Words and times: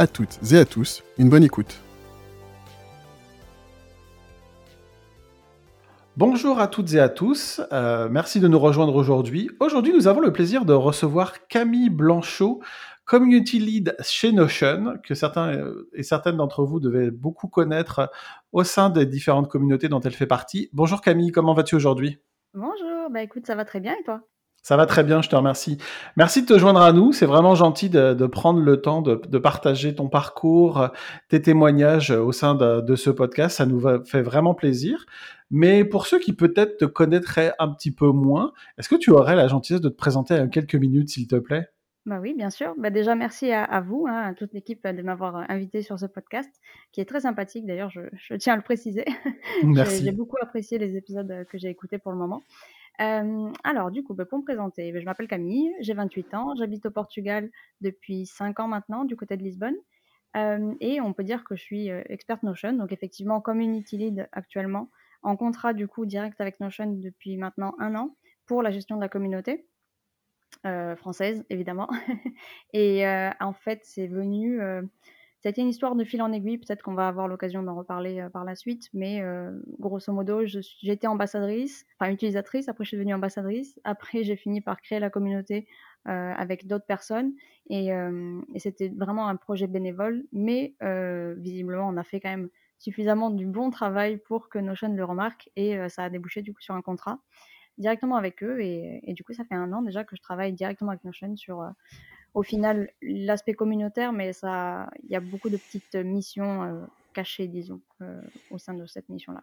à 0.00 0.06
toutes 0.06 0.38
et 0.50 0.56
à 0.56 0.64
tous 0.64 1.02
une 1.18 1.28
bonne 1.28 1.44
écoute. 1.44 1.78
Bonjour 6.16 6.58
à 6.58 6.68
toutes 6.68 6.94
et 6.94 6.98
à 6.98 7.10
tous, 7.10 7.60
euh, 7.70 8.08
merci 8.10 8.40
de 8.40 8.48
nous 8.48 8.58
rejoindre 8.58 8.94
aujourd'hui. 8.94 9.50
Aujourd'hui, 9.60 9.92
nous 9.92 10.08
avons 10.08 10.20
le 10.20 10.32
plaisir 10.32 10.64
de 10.64 10.72
recevoir 10.72 11.46
Camille 11.48 11.90
Blanchot, 11.90 12.62
Community 13.04 13.58
Lead 13.58 13.94
chez 14.00 14.32
Notion, 14.32 14.94
que 15.04 15.14
certains 15.14 15.52
euh, 15.52 15.90
et 15.92 16.02
certaines 16.02 16.38
d'entre 16.38 16.64
vous 16.64 16.80
devaient 16.80 17.10
beaucoup 17.10 17.48
connaître 17.48 18.10
au 18.52 18.64
sein 18.64 18.88
des 18.88 19.04
différentes 19.04 19.50
communautés 19.50 19.90
dont 19.90 20.00
elle 20.00 20.14
fait 20.14 20.26
partie. 20.26 20.70
Bonjour 20.72 21.02
Camille, 21.02 21.30
comment 21.30 21.52
vas-tu 21.52 21.74
aujourd'hui? 21.74 22.16
Bonjour, 22.54 23.10
bah 23.10 23.22
écoute, 23.22 23.46
ça 23.46 23.54
va 23.54 23.66
très 23.66 23.80
bien 23.80 23.94
et 24.00 24.02
toi? 24.02 24.22
Ça 24.62 24.76
va 24.76 24.86
très 24.86 25.04
bien, 25.04 25.22
je 25.22 25.28
te 25.28 25.36
remercie. 25.36 25.78
Merci 26.16 26.42
de 26.42 26.46
te 26.46 26.58
joindre 26.58 26.80
à 26.80 26.92
nous. 26.92 27.12
C'est 27.12 27.26
vraiment 27.26 27.54
gentil 27.54 27.88
de, 27.88 28.26
prendre 28.26 28.60
le 28.60 28.80
temps 28.80 29.00
de, 29.00 29.38
partager 29.38 29.94
ton 29.94 30.08
parcours, 30.08 30.88
tes 31.28 31.40
témoignages 31.40 32.10
au 32.10 32.32
sein 32.32 32.54
de, 32.54 32.80
de 32.80 32.96
ce 32.96 33.10
podcast. 33.10 33.56
Ça 33.56 33.66
nous 33.66 33.80
fait 34.04 34.22
vraiment 34.22 34.54
plaisir. 34.54 35.06
Mais 35.50 35.84
pour 35.84 36.06
ceux 36.06 36.18
qui 36.18 36.32
peut-être 36.32 36.76
te 36.76 36.84
connaîtraient 36.84 37.54
un 37.58 37.68
petit 37.68 37.90
peu 37.90 38.08
moins, 38.08 38.52
est-ce 38.78 38.88
que 38.88 38.96
tu 38.96 39.10
aurais 39.10 39.34
la 39.34 39.48
gentillesse 39.48 39.80
de 39.80 39.88
te 39.88 39.96
présenter 39.96 40.38
en 40.38 40.48
quelques 40.48 40.76
minutes, 40.76 41.10
s'il 41.10 41.26
te 41.26 41.36
plaît? 41.36 41.68
Bah 42.10 42.18
oui, 42.20 42.34
bien 42.34 42.50
sûr. 42.50 42.74
Bah 42.76 42.90
déjà, 42.90 43.14
merci 43.14 43.52
à, 43.52 43.62
à 43.62 43.80
vous, 43.80 44.06
hein, 44.08 44.20
à 44.30 44.34
toute 44.34 44.52
l'équipe 44.52 44.84
euh, 44.84 44.92
de 44.92 45.00
m'avoir 45.00 45.36
euh, 45.36 45.42
invité 45.48 45.80
sur 45.80 45.96
ce 45.96 46.06
podcast, 46.06 46.50
qui 46.90 47.00
est 47.00 47.04
très 47.04 47.20
sympathique 47.20 47.66
d'ailleurs, 47.66 47.88
je, 47.90 48.00
je 48.14 48.34
tiens 48.34 48.54
à 48.54 48.56
le 48.56 48.62
préciser. 48.62 49.04
J'ai- 49.62 49.66
Merci. 49.68 50.04
J'ai 50.04 50.10
beaucoup 50.10 50.36
apprécié 50.42 50.76
les 50.78 50.96
épisodes 50.96 51.30
euh, 51.30 51.44
que 51.44 51.56
j'ai 51.56 51.68
écoutés 51.68 51.98
pour 51.98 52.10
le 52.10 52.18
moment. 52.18 52.42
Euh, 53.00 53.52
alors, 53.62 53.92
du 53.92 54.02
coup, 54.02 54.14
bah, 54.14 54.24
pour 54.24 54.38
me 54.40 54.44
présenter, 54.44 54.90
bah, 54.90 54.98
je 54.98 55.04
m'appelle 55.04 55.28
Camille, 55.28 55.72
j'ai 55.80 55.94
28 55.94 56.34
ans, 56.34 56.54
j'habite 56.58 56.84
au 56.86 56.90
Portugal 56.90 57.48
depuis 57.80 58.26
5 58.26 58.58
ans 58.58 58.66
maintenant, 58.66 59.04
du 59.04 59.14
côté 59.14 59.36
de 59.36 59.44
Lisbonne. 59.44 59.76
Euh, 60.36 60.74
et 60.80 61.00
on 61.00 61.12
peut 61.12 61.24
dire 61.24 61.44
que 61.44 61.54
je 61.54 61.62
suis 61.62 61.88
experte 61.88 62.42
Notion, 62.42 62.72
donc 62.72 62.90
effectivement 62.92 63.40
community 63.40 63.96
lead 63.98 64.28
actuellement, 64.32 64.90
en 65.22 65.36
contrat 65.36 65.74
du 65.74 65.86
coup 65.88 66.06
direct 66.06 66.40
avec 66.40 66.58
Notion 66.60 66.86
depuis 66.92 67.36
maintenant 67.36 67.74
un 67.78 67.94
an 67.94 68.16
pour 68.46 68.62
la 68.62 68.70
gestion 68.70 68.96
de 68.96 69.00
la 69.00 69.08
communauté 69.08 69.66
euh, 70.66 70.96
française 70.96 71.44
évidemment. 71.50 71.88
et 72.72 73.06
euh, 73.06 73.30
en 73.40 73.52
fait, 73.52 73.80
c'est 73.82 74.06
venu, 74.06 74.60
euh, 74.60 74.82
c'était 75.40 75.62
une 75.62 75.68
histoire 75.68 75.96
de 75.96 76.04
fil 76.04 76.20
en 76.22 76.32
aiguille. 76.32 76.58
Peut-être 76.58 76.82
qu'on 76.82 76.94
va 76.94 77.08
avoir 77.08 77.28
l'occasion 77.28 77.62
d'en 77.62 77.74
reparler 77.74 78.20
euh, 78.20 78.28
par 78.28 78.44
la 78.44 78.54
suite, 78.54 78.88
mais 78.92 79.22
euh, 79.22 79.50
grosso 79.78 80.12
modo, 80.12 80.42
j'étais 80.44 81.06
ambassadrice, 81.06 81.86
enfin 81.98 82.12
utilisatrice. 82.12 82.68
Après, 82.68 82.84
je 82.84 82.88
suis 82.88 82.96
devenue 82.96 83.14
ambassadrice. 83.14 83.80
Après, 83.84 84.22
j'ai 84.22 84.36
fini 84.36 84.60
par 84.60 84.80
créer 84.80 85.00
la 85.00 85.10
communauté 85.10 85.66
euh, 86.08 86.32
avec 86.36 86.66
d'autres 86.66 86.86
personnes, 86.86 87.32
et, 87.68 87.92
euh, 87.92 88.40
et 88.54 88.58
c'était 88.58 88.88
vraiment 88.88 89.28
un 89.28 89.36
projet 89.36 89.66
bénévole. 89.66 90.24
Mais 90.32 90.74
euh, 90.82 91.34
visiblement, 91.38 91.88
on 91.88 91.96
a 91.96 92.04
fait 92.04 92.20
quand 92.20 92.30
même 92.30 92.48
suffisamment 92.78 93.30
du 93.30 93.46
bon 93.46 93.70
travail 93.70 94.16
pour 94.18 94.48
que 94.48 94.58
Notion 94.58 94.92
le 94.92 95.04
remarque, 95.04 95.50
et 95.56 95.76
euh, 95.78 95.88
ça 95.88 96.04
a 96.04 96.10
débouché 96.10 96.42
du 96.42 96.52
coup 96.54 96.60
sur 96.62 96.74
un 96.74 96.82
contrat 96.82 97.20
directement 97.80 98.16
avec 98.16 98.42
eux. 98.44 98.60
Et, 98.60 99.00
et 99.10 99.14
du 99.14 99.24
coup, 99.24 99.32
ça 99.32 99.44
fait 99.44 99.56
un 99.56 99.72
an 99.72 99.82
déjà 99.82 100.04
que 100.04 100.14
je 100.14 100.22
travaille 100.22 100.52
directement 100.52 100.90
avec 100.92 101.04
Notion 101.04 101.34
sur, 101.36 101.60
euh, 101.62 101.68
au 102.34 102.42
final, 102.44 102.90
l'aspect 103.02 103.54
communautaire, 103.54 104.12
mais 104.12 104.32
ça, 104.32 104.88
il 105.02 105.10
y 105.10 105.16
a 105.16 105.20
beaucoup 105.20 105.50
de 105.50 105.56
petites 105.56 105.96
missions 105.96 106.62
euh, 106.62 106.80
cachées, 107.12 107.48
disons, 107.48 107.80
euh, 108.02 108.20
au 108.50 108.58
sein 108.58 108.74
de 108.74 108.86
cette 108.86 109.08
mission-là. 109.08 109.42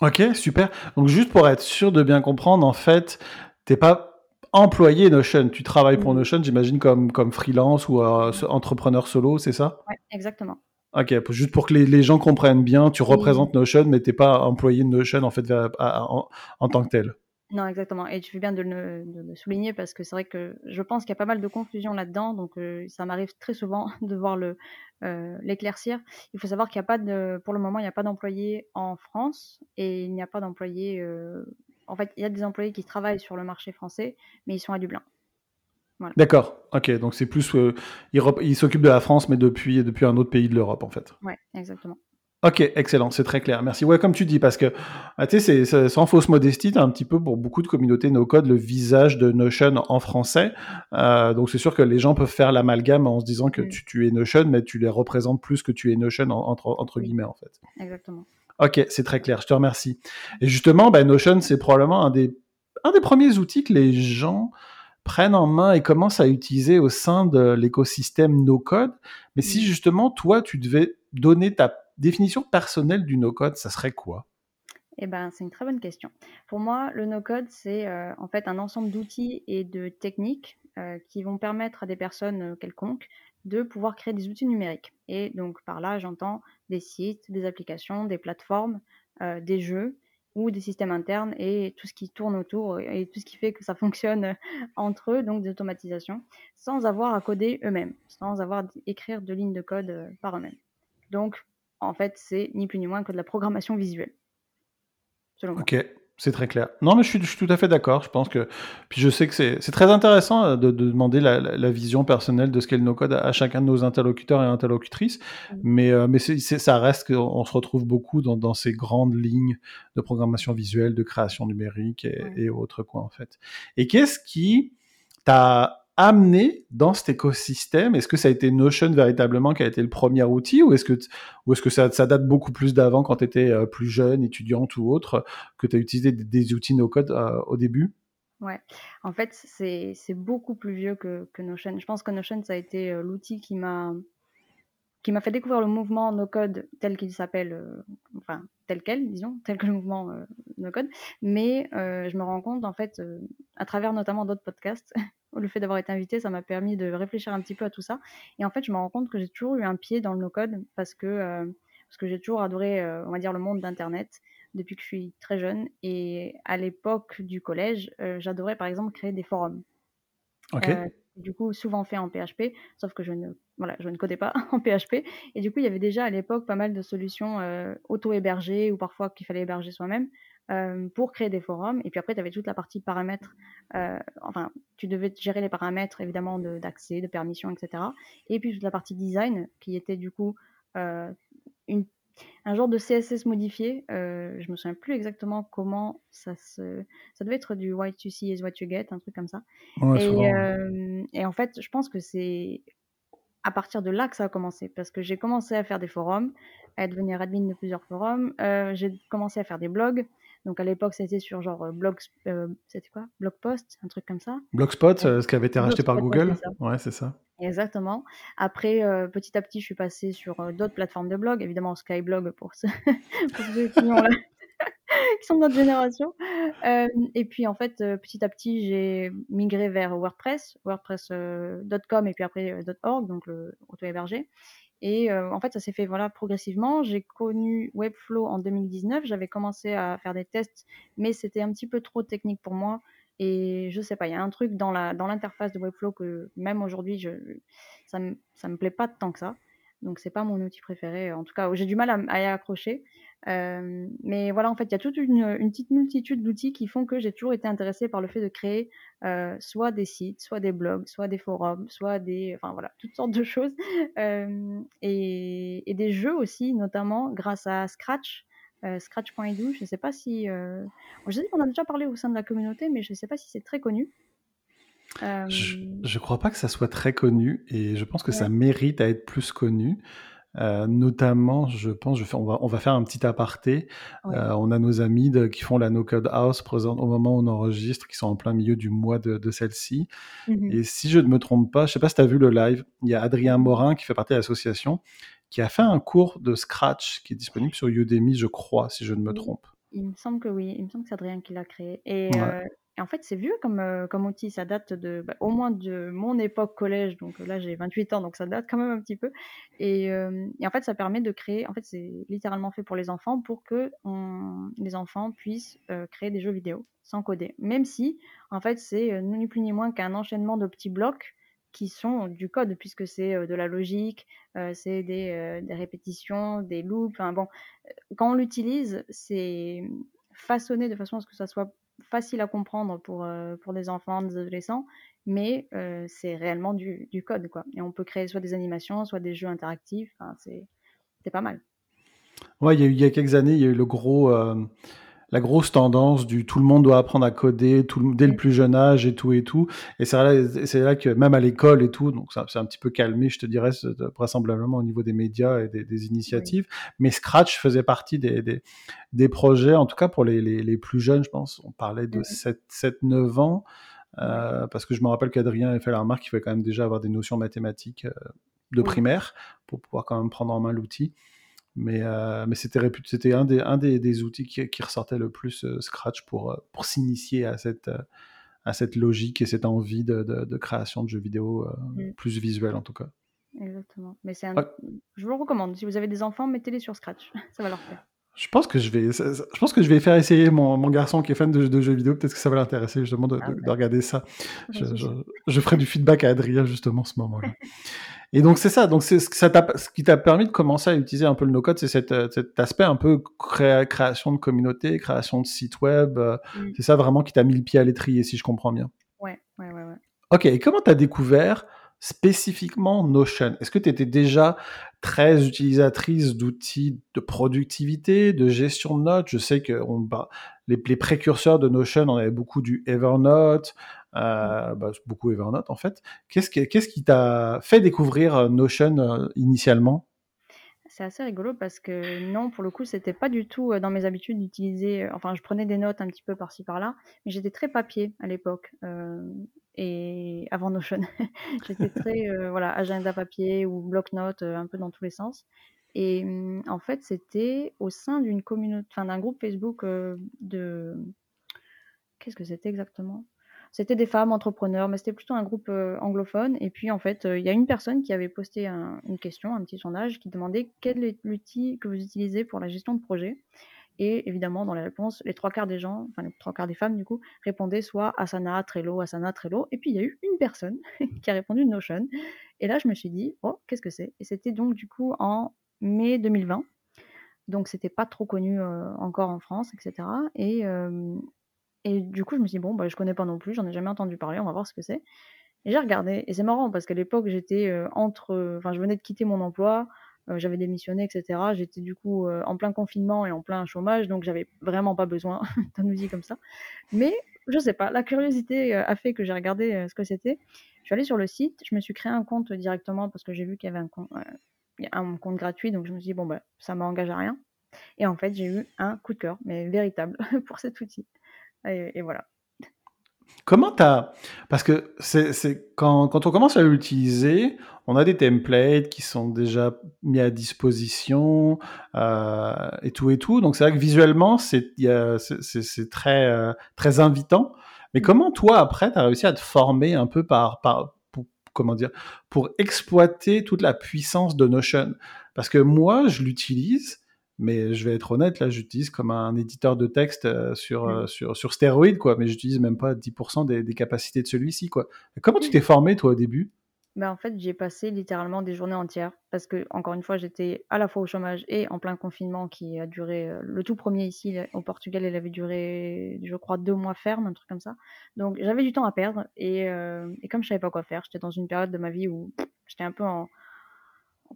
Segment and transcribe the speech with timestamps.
[0.00, 0.70] Ok, super.
[0.96, 3.18] Donc juste pour être sûr de bien comprendre, en fait,
[3.66, 6.18] t'es pas employé Notion, tu travailles pour Mhm.
[6.20, 9.82] Notion, j'imagine comme comme freelance ou euh, so- entrepreneur solo, c'est ça?
[9.88, 10.56] Ouais, exactement.
[10.92, 14.40] Ok, juste pour que les, les gens comprennent bien, tu représentes Notion, mais t'es pas
[14.40, 16.28] employé de Notion en fait vers- à- à- en,
[16.60, 17.14] en tant que tel.
[17.52, 18.06] Non, exactement.
[18.06, 20.82] Et tu fais bien de le, de le souligner parce que c'est vrai que je
[20.82, 22.32] pense qu'il y a pas mal de confusion là-dedans.
[22.32, 24.56] Donc, euh, ça m'arrive très souvent de voir le,
[25.02, 25.98] euh, l'éclaircir.
[26.32, 28.04] Il faut savoir qu'il n'y a pas de, pour le moment, il n'y a pas
[28.04, 31.00] d'employés en France et il n'y a pas d'employés.
[31.00, 31.44] euh,
[31.88, 34.16] en fait, il y a des employés qui travaillent sur le marché français,
[34.46, 35.02] mais ils sont à Dublin.
[36.16, 36.56] D'accord.
[36.72, 37.74] Ok, donc c'est plus euh,
[38.12, 40.82] il, rep- il s'occupe de la France, mais depuis depuis un autre pays de l'Europe
[40.84, 41.14] en fait.
[41.22, 41.98] Ouais, exactement.
[42.42, 43.62] Ok, excellent, c'est très clair.
[43.62, 43.84] Merci.
[43.84, 44.72] Ouais, comme tu dis, parce que
[45.18, 48.10] ah, tu sais, c'est- sans fausse modestie, t'as un petit peu pour beaucoup de communautés
[48.10, 50.52] no code le visage de Notion en français.
[50.94, 53.68] Euh, donc c'est sûr que les gens peuvent faire l'amalgame en se disant que Mm.
[53.68, 57.00] tu, tu es Notion, mais tu les représentes plus que tu es Notion en- entre
[57.00, 57.60] guillemets en fait.
[57.78, 58.24] Exactement.
[58.58, 59.42] Ok, c'est très clair.
[59.42, 59.98] Je te remercie.
[60.40, 62.34] Et justement, ben, Notion, c'est probablement un des
[62.84, 64.50] un des premiers outils que les gens
[65.04, 68.92] prennent en main et commencent à utiliser au sein de l'écosystème no code.
[69.36, 73.92] Mais si justement toi, tu devais donner ta définition personnelle du no code, ça serait
[73.92, 74.26] quoi?
[75.02, 76.10] Eh ben, c'est une très bonne question.
[76.46, 80.98] Pour moi, le no-code, c'est euh, en fait un ensemble d'outils et de techniques euh,
[81.08, 83.08] qui vont permettre à des personnes euh, quelconques
[83.46, 84.92] de pouvoir créer des outils numériques.
[85.08, 88.80] Et donc, par là, j'entends des sites, des applications, des plateformes,
[89.42, 89.98] des jeux
[90.34, 93.54] ou des systèmes internes et tout ce qui tourne autour et tout ce qui fait
[93.54, 94.36] que ça fonctionne
[94.76, 96.22] entre eux, donc des automatisations,
[96.56, 100.56] sans avoir à coder eux-mêmes, sans avoir à écrire de lignes de code par eux-mêmes.
[101.10, 101.42] Donc,
[101.80, 104.12] en fait, c'est ni plus ni moins que de la programmation visuelle
[105.36, 105.62] selon moi.
[105.62, 105.74] Ok,
[106.18, 106.68] c'est très clair.
[106.82, 108.02] Non, mais je suis, je suis tout à fait d'accord.
[108.02, 108.46] Je pense que,
[108.90, 111.70] puis je sais que c'est c'est très intéressant euh, de, de demander la, la- la
[111.70, 115.18] vision personnelle de ce qu'est le no-code à, à chacun de nos interlocuteurs et interlocutrices.
[115.52, 115.56] Mm.
[115.62, 118.72] Mais, euh, mais c'est c'est- ça reste qu'on on se retrouve beaucoup dans, dans ces
[118.72, 119.56] grandes lignes
[119.96, 123.38] de programmation visuelle, de création numérique et, et autres quoi en fait.
[123.78, 124.74] Et qu'est-ce qui
[125.24, 127.94] t'a amené dans cet écosystème?
[127.94, 130.84] Est-ce que ça a été Notion véritablement qui a été le premier outil ou est-ce
[130.84, 135.24] que, ça, date beaucoup plus d'avant quand tu étais plus jeune, étudiante ou autre,
[135.58, 137.92] que tu as utilisé des, outils no-code euh, au début?
[138.40, 138.60] Ouais,
[139.02, 141.78] en fait, c'est c'est beaucoup plus vieux que, que Notion.
[141.78, 143.94] Je pense que Notion, ça a été euh, l'outil qui m'a
[145.02, 147.82] qui m'a fait découvrir le mouvement no-code tel qu'il s'appelle, euh,
[148.18, 150.24] enfin tel quel, disons, tel que le mouvement euh,
[150.56, 150.88] no-code.
[151.22, 153.18] Mais euh, je me rends compte, en fait, euh,
[153.56, 154.92] à travers notamment d'autres podcasts,
[155.36, 157.82] le fait d'avoir été invitée, ça m'a permis de réfléchir un petit peu à tout
[157.82, 157.98] ça.
[158.38, 160.20] Et en fait, je me rends compte que j'ai toujours eu un pied dans le
[160.20, 161.52] no-code parce que,
[161.88, 164.20] parce que j'ai toujours adoré, on va dire, le monde d'Internet
[164.54, 165.68] depuis que je suis très jeune.
[165.82, 169.62] Et à l'époque du collège, j'adorais par exemple créer des forums.
[170.52, 170.68] Ok.
[171.16, 173.28] Du coup, souvent fait en PHP, sauf que je ne,
[173.58, 175.04] voilà, codais pas en PHP.
[175.34, 177.38] Et du coup, il y avait déjà à l'époque pas mal de solutions
[177.88, 180.08] auto-hébergées ou parfois qu'il fallait héberger soi-même.
[180.50, 181.80] Euh, pour créer des forums.
[181.84, 183.36] Et puis après, tu avais toute la partie paramètres.
[183.76, 187.84] Euh, enfin, tu devais gérer les paramètres, évidemment, d'accès, de, permission, etc.
[188.28, 190.34] Et puis toute la partie design, qui était du coup
[190.76, 191.08] euh,
[191.68, 191.86] une,
[192.44, 193.84] un genre de CSS modifié.
[193.88, 196.84] je me souviens plus exactement comment ça se.
[197.14, 199.42] Ça devait être du what you see is what you get, un truc comme ça.
[199.96, 202.62] et, et en fait, je pense que c'est
[203.42, 205.86] à partir de là que ça a commencé, parce que j'ai commencé à faire des
[205.86, 206.32] forums,
[206.76, 208.34] à devenir admin de plusieurs forums,
[208.74, 210.06] j'ai commencé à faire des blogs,
[210.46, 211.96] donc à l'époque, c'était sur genre euh, blog,
[212.26, 213.06] euh, c'était quoi?
[213.20, 214.38] Blogpost, un truc comme ça.
[214.52, 216.34] Blogspot, euh, ce qui avait été racheté par Google?
[216.58, 217.18] Ouais, c'est ça.
[217.40, 218.04] Exactement.
[218.36, 218.80] Après,
[219.12, 222.68] petit à petit, je suis passée sur d'autres plateformes de blog, évidemment Skyblog pour ceux,
[223.36, 226.14] qui, sont de notre génération.
[227.14, 232.58] et puis en fait, petit à petit, j'ai migré vers WordPress, WordPress.com et puis après
[232.82, 234.28] .org, donc le auto-hébergé.
[234.82, 236.82] Et euh, en fait, ça s'est fait voilà, progressivement.
[236.82, 239.04] J'ai connu Webflow en 2019.
[239.04, 240.66] J'avais commencé à faire des tests,
[240.96, 242.80] mais c'était un petit peu trop technique pour moi.
[243.22, 245.92] Et je sais pas, il y a un truc dans la dans l'interface de Webflow
[245.92, 247.10] que même aujourd'hui, je,
[247.86, 249.36] ça me ça me plaît pas tant que ça.
[249.82, 251.12] Donc c'est pas mon outil préféré.
[251.12, 252.82] En tout cas, j'ai du mal à, y accrocher.
[253.28, 256.86] Euh, mais voilà, en fait, il y a toute une, petite multitude d'outils qui font
[256.86, 258.70] que j'ai toujours été intéressée par le fait de créer
[259.04, 262.94] euh, soit des sites, soit des blogs, soit des forums, soit des, enfin voilà, toutes
[262.94, 263.52] sortes de choses
[263.98, 268.24] euh, et, des jeux aussi, notamment grâce à Scratch.
[268.64, 270.28] Euh, Scratch.edu, je ne sais pas si.
[270.28, 270.64] Euh,
[271.06, 273.06] je sais qu'on a déjà parlé au sein de la communauté, mais je ne sais
[273.06, 273.90] pas si c'est très connu.
[275.00, 278.80] Je, ne crois pas que ça soit très connu et je pense que ça mérite
[278.80, 279.78] à être plus connu.
[280.38, 283.66] Euh, notamment, je pense, je fais, on, va, on va faire un petit aparté.
[284.06, 287.16] Euh, on a nos amis de, qui font la No Code House présente au moment
[287.16, 289.88] où on enregistre, qui sont en plein milieu du mois de, de celle-ci.
[290.28, 292.18] Mmh et si je ne me trompe pas, je sais pas si tu as vu
[292.18, 294.80] le live, il y a Adrien Morin qui fait partie de l'association,
[295.30, 298.84] qui a fait un cours de Scratch qui est disponible sur Udemy, je crois, si
[298.84, 299.46] je ne me trompe.
[299.72, 301.80] Il me semble que oui, il me semble que c'est Adrien qui l'a créé.
[301.86, 302.42] Et, euh,
[302.78, 304.32] en fait, c'est vieux comme, euh, comme outil.
[304.32, 306.96] Ça date de, bah, au moins de mon époque collège.
[306.96, 309.12] Donc euh, là, j'ai 28 ans, donc ça date quand même un petit peu.
[309.60, 311.46] Et, en fait, ça permet de créer.
[311.46, 313.70] En fait, c'est littéralement fait pour les enfants pour que
[314.58, 315.58] les enfants puissent
[315.92, 317.36] créer des jeux vidéo sans coder.
[317.38, 318.00] Même si,
[318.32, 321.14] en fait, c'est ni plus ni moins qu'un enchaînement de petits blocs
[321.52, 324.06] qui sont du code, puisque c'est de la logique,
[324.52, 326.94] c'est des, répétitions, des loops.
[326.94, 327.26] Enfin, bon,
[327.96, 329.62] quand on l'utilise, c'est
[330.12, 331.52] façonné de façon à ce que ça soit
[331.82, 333.06] facile à comprendre pour,
[333.42, 334.66] pour des enfants, des adolescents,
[335.06, 335.48] mais
[335.88, 337.28] c'est réellement du, du, code.
[337.28, 337.44] Quoi.
[337.56, 339.92] Et on peut créer soit des animations, soit des jeux interactifs.
[339.98, 341.40] Enfin, c'est pas mal.
[342.40, 344.10] Ouais, il y, y a quelques années, il y a eu le gros
[345.12, 348.32] la grosse tendance du tout le monde doit apprendre à coder tout, dès le plus
[348.32, 349.46] jeune âge et tout et tout.
[349.78, 352.44] Et c'est là, c'est là que même à l'école et tout, donc ça c'est un
[352.44, 353.50] petit peu calmé, je te dirais,
[353.96, 356.46] vraisemblablement au niveau des médias et des, initiatives.
[356.78, 358.42] Mais Scratch faisait partie des, des,
[358.92, 361.40] des, projets, en tout cas pour les, les, les plus jeunes, je pense.
[361.44, 363.44] On parlait de 7-9 ans.
[363.98, 366.42] Euh, parce que je me rappelle qu'Adrien avait fait la remarque qu'il fallait quand même
[366.42, 367.90] déjà avoir des notions mathématiques euh,
[368.52, 369.14] de primaire
[369.46, 370.92] pour pouvoir quand même prendre en main l'outil.
[371.56, 375.10] Mais, euh, mais c'était, c'était un, des, un des, des outils qui, qui, ressortait le
[375.10, 377.70] plus euh, Scratch pour, euh, pour s'initier à cette,
[378.44, 381.92] à cette logique et cette envie de, de, création de jeux vidéo mm.
[381.94, 382.88] plus visuels en tout cas.
[383.40, 383.96] Exactement.
[384.04, 384.34] Mais c'est un...
[384.96, 385.56] Je vous le recommande.
[385.56, 387.12] Si vous avez des enfants, mettez-les sur Scratch.
[387.32, 387.84] Ça va leur plaire.
[388.16, 391.00] Je pense que je vais, je pense que je vais faire essayer mon, mon garçon
[391.00, 391.94] qui est fan de, de jeux vidéo.
[391.94, 394.04] Peut-être que ça va l'intéresser justement de, ah de, regarder ça.
[394.50, 394.88] Je, je,
[395.28, 397.32] je, ferai du feedback à Adrien justement ce moment-là.
[398.12, 401.06] Et donc c'est ça, donc c'est ce, ce qui t'a permis de commencer à utiliser
[401.06, 405.20] un peu le no-code, c'est cet, euh, cet, aspect un peu création de communauté, création
[405.20, 405.96] de site web.
[405.96, 406.52] Euh, mm.
[406.56, 408.68] C'est ça vraiment qui t'a mis le pied à l'étrier, si je comprends bien.
[408.98, 409.62] Ouais, ouais, ouais.
[409.62, 409.76] ouais.
[410.10, 411.46] Ok, et comment t'as découvert
[411.78, 413.36] spécifiquement Notion?
[413.40, 414.36] Est-ce que tu étais déjà
[414.80, 419.06] très utilisatrice d'outils de productivité, de gestion de notes?
[419.08, 420.08] Je sais que on, bah,
[420.48, 423.54] les, les, précurseurs de Notion, on avait beaucoup du Evernote,
[423.92, 425.82] bah, beaucoup Evernote en fait.
[426.08, 429.86] Qu'est-ce qui t'a fait découvrir euh, Notion euh, initialement?
[430.66, 433.84] C'est assez rigolo parce que non, pour le coup, c'était pas du tout dans mes
[433.84, 434.88] habitudes d'utiliser.
[434.92, 438.06] Enfin, je prenais des notes un petit peu par-ci par-là, mais j'étais très papier à
[438.06, 438.52] l'époque
[439.56, 440.80] et avant Notion,
[441.44, 445.26] j'étais très voilà agenda papier ou bloc-notes un peu dans tous les sens.
[445.74, 450.76] Et mmh, en fait, c'était au sein d'une communauté, enfin d'un groupe Facebook de
[451.98, 453.04] qu'est-ce que c'était exactement?
[453.52, 456.36] C'était des femmes entrepreneurs, mais c'était plutôt un groupe anglophone.
[456.40, 459.42] Et puis, en fait, il y a une personne qui avait posté une question, un
[459.44, 463.18] petit sondage, qui demandait quel est l'outil que vous utilisez pour la gestion de projet.
[463.80, 466.54] Et évidemment, dans les réponses, les trois quarts des gens, enfin les trois quarts des
[466.54, 469.48] femmes du coup, répondaient soit Asana, Trello, Asana, Trello.
[469.52, 470.58] Et puis il y a eu une personne
[471.02, 471.88] qui a répondu Notion.
[472.40, 473.94] Et là, je me suis dit, oh, qu'est-ce que c'est?
[473.98, 476.44] Et c'était donc du coup en mai 2020.
[477.28, 479.88] Donc c'était pas trop connu encore en France, etc.
[480.14, 480.44] Et,
[481.64, 483.46] et du coup, je me suis dit, bon, bah, je connais pas non plus, j'en
[483.46, 484.82] ai jamais entendu parler, on va voir ce que c'est.
[485.44, 486.04] Et j'ai regardé.
[486.06, 488.36] Et c'est marrant parce qu'à l'époque, j'étais entre.
[488.38, 489.68] Enfin, je venais de quitter mon emploi.
[490.10, 491.20] Euh, j'avais démissionné, etc.
[491.34, 494.86] J'étais du coup euh, en plein confinement et en plein chômage, donc j'avais vraiment pas
[494.86, 495.20] besoin
[495.56, 496.18] d'un outil comme ça.
[496.72, 496.94] Mais
[497.28, 500.18] je sais pas, la curiosité euh, a fait que j'ai regardé ce que c'était.
[500.62, 503.12] Je suis allée sur le site, je me suis créé un compte directement parce que
[503.12, 503.90] j'ai vu qu'il y avait un compte,
[504.72, 507.16] un compte gratuit, donc je me suis dit, bon, bah, ça m'engage à rien.
[507.78, 510.86] Et en fait, j'ai eu un coup de cœur, mais véritable, pour cet outil.
[511.44, 512.04] Et voilà.
[513.24, 513.92] Comment t'as...
[514.28, 519.08] Parce que c'est, quand, quand on commence à l'utiliser, on a des templates qui sont
[519.08, 521.38] déjà mis à disposition
[521.74, 523.20] euh, et tout et tout.
[523.20, 524.52] Donc c'est vrai que visuellement, c'est,
[524.98, 527.32] c'est, très, euh, très invitant.
[527.74, 531.06] Mais comment toi, après, tu as réussi à te former un peu par, par pour,
[531.32, 531.70] comment dire,
[532.08, 534.74] pour exploiter toute la puissance de Notion?
[535.14, 536.79] Parce que moi, je l'utilise
[537.20, 540.86] mais je vais être honnête, là, j'utilise comme un éditeur de texte euh, sur, mmh.
[540.88, 541.96] sur, sur stéroïde, quoi.
[541.96, 544.68] Mais j'utilise même pas 10% des, des, capacités de celui-ci, quoi.
[545.02, 546.32] comment tu t'es formé, toi, au début?
[546.76, 548.92] Ben, En fait, j'ai passé littéralement des journées entières.
[549.10, 552.26] Parce que, encore une fois, j'étais à la fois au chômage et en plein confinement
[552.26, 553.10] qui a duré.
[553.10, 557.06] Euh, le tout premier ici, au Portugal, il avait duré, je crois, deux mois ferme,
[557.06, 557.54] un truc comme ça.
[557.96, 559.06] Donc, j'avais du temps à perdre.
[559.16, 561.86] Et, et comme je savais pas quoi faire, j'étais dans une période de ma vie
[561.86, 562.12] où
[562.46, 563.08] j'étais un peu en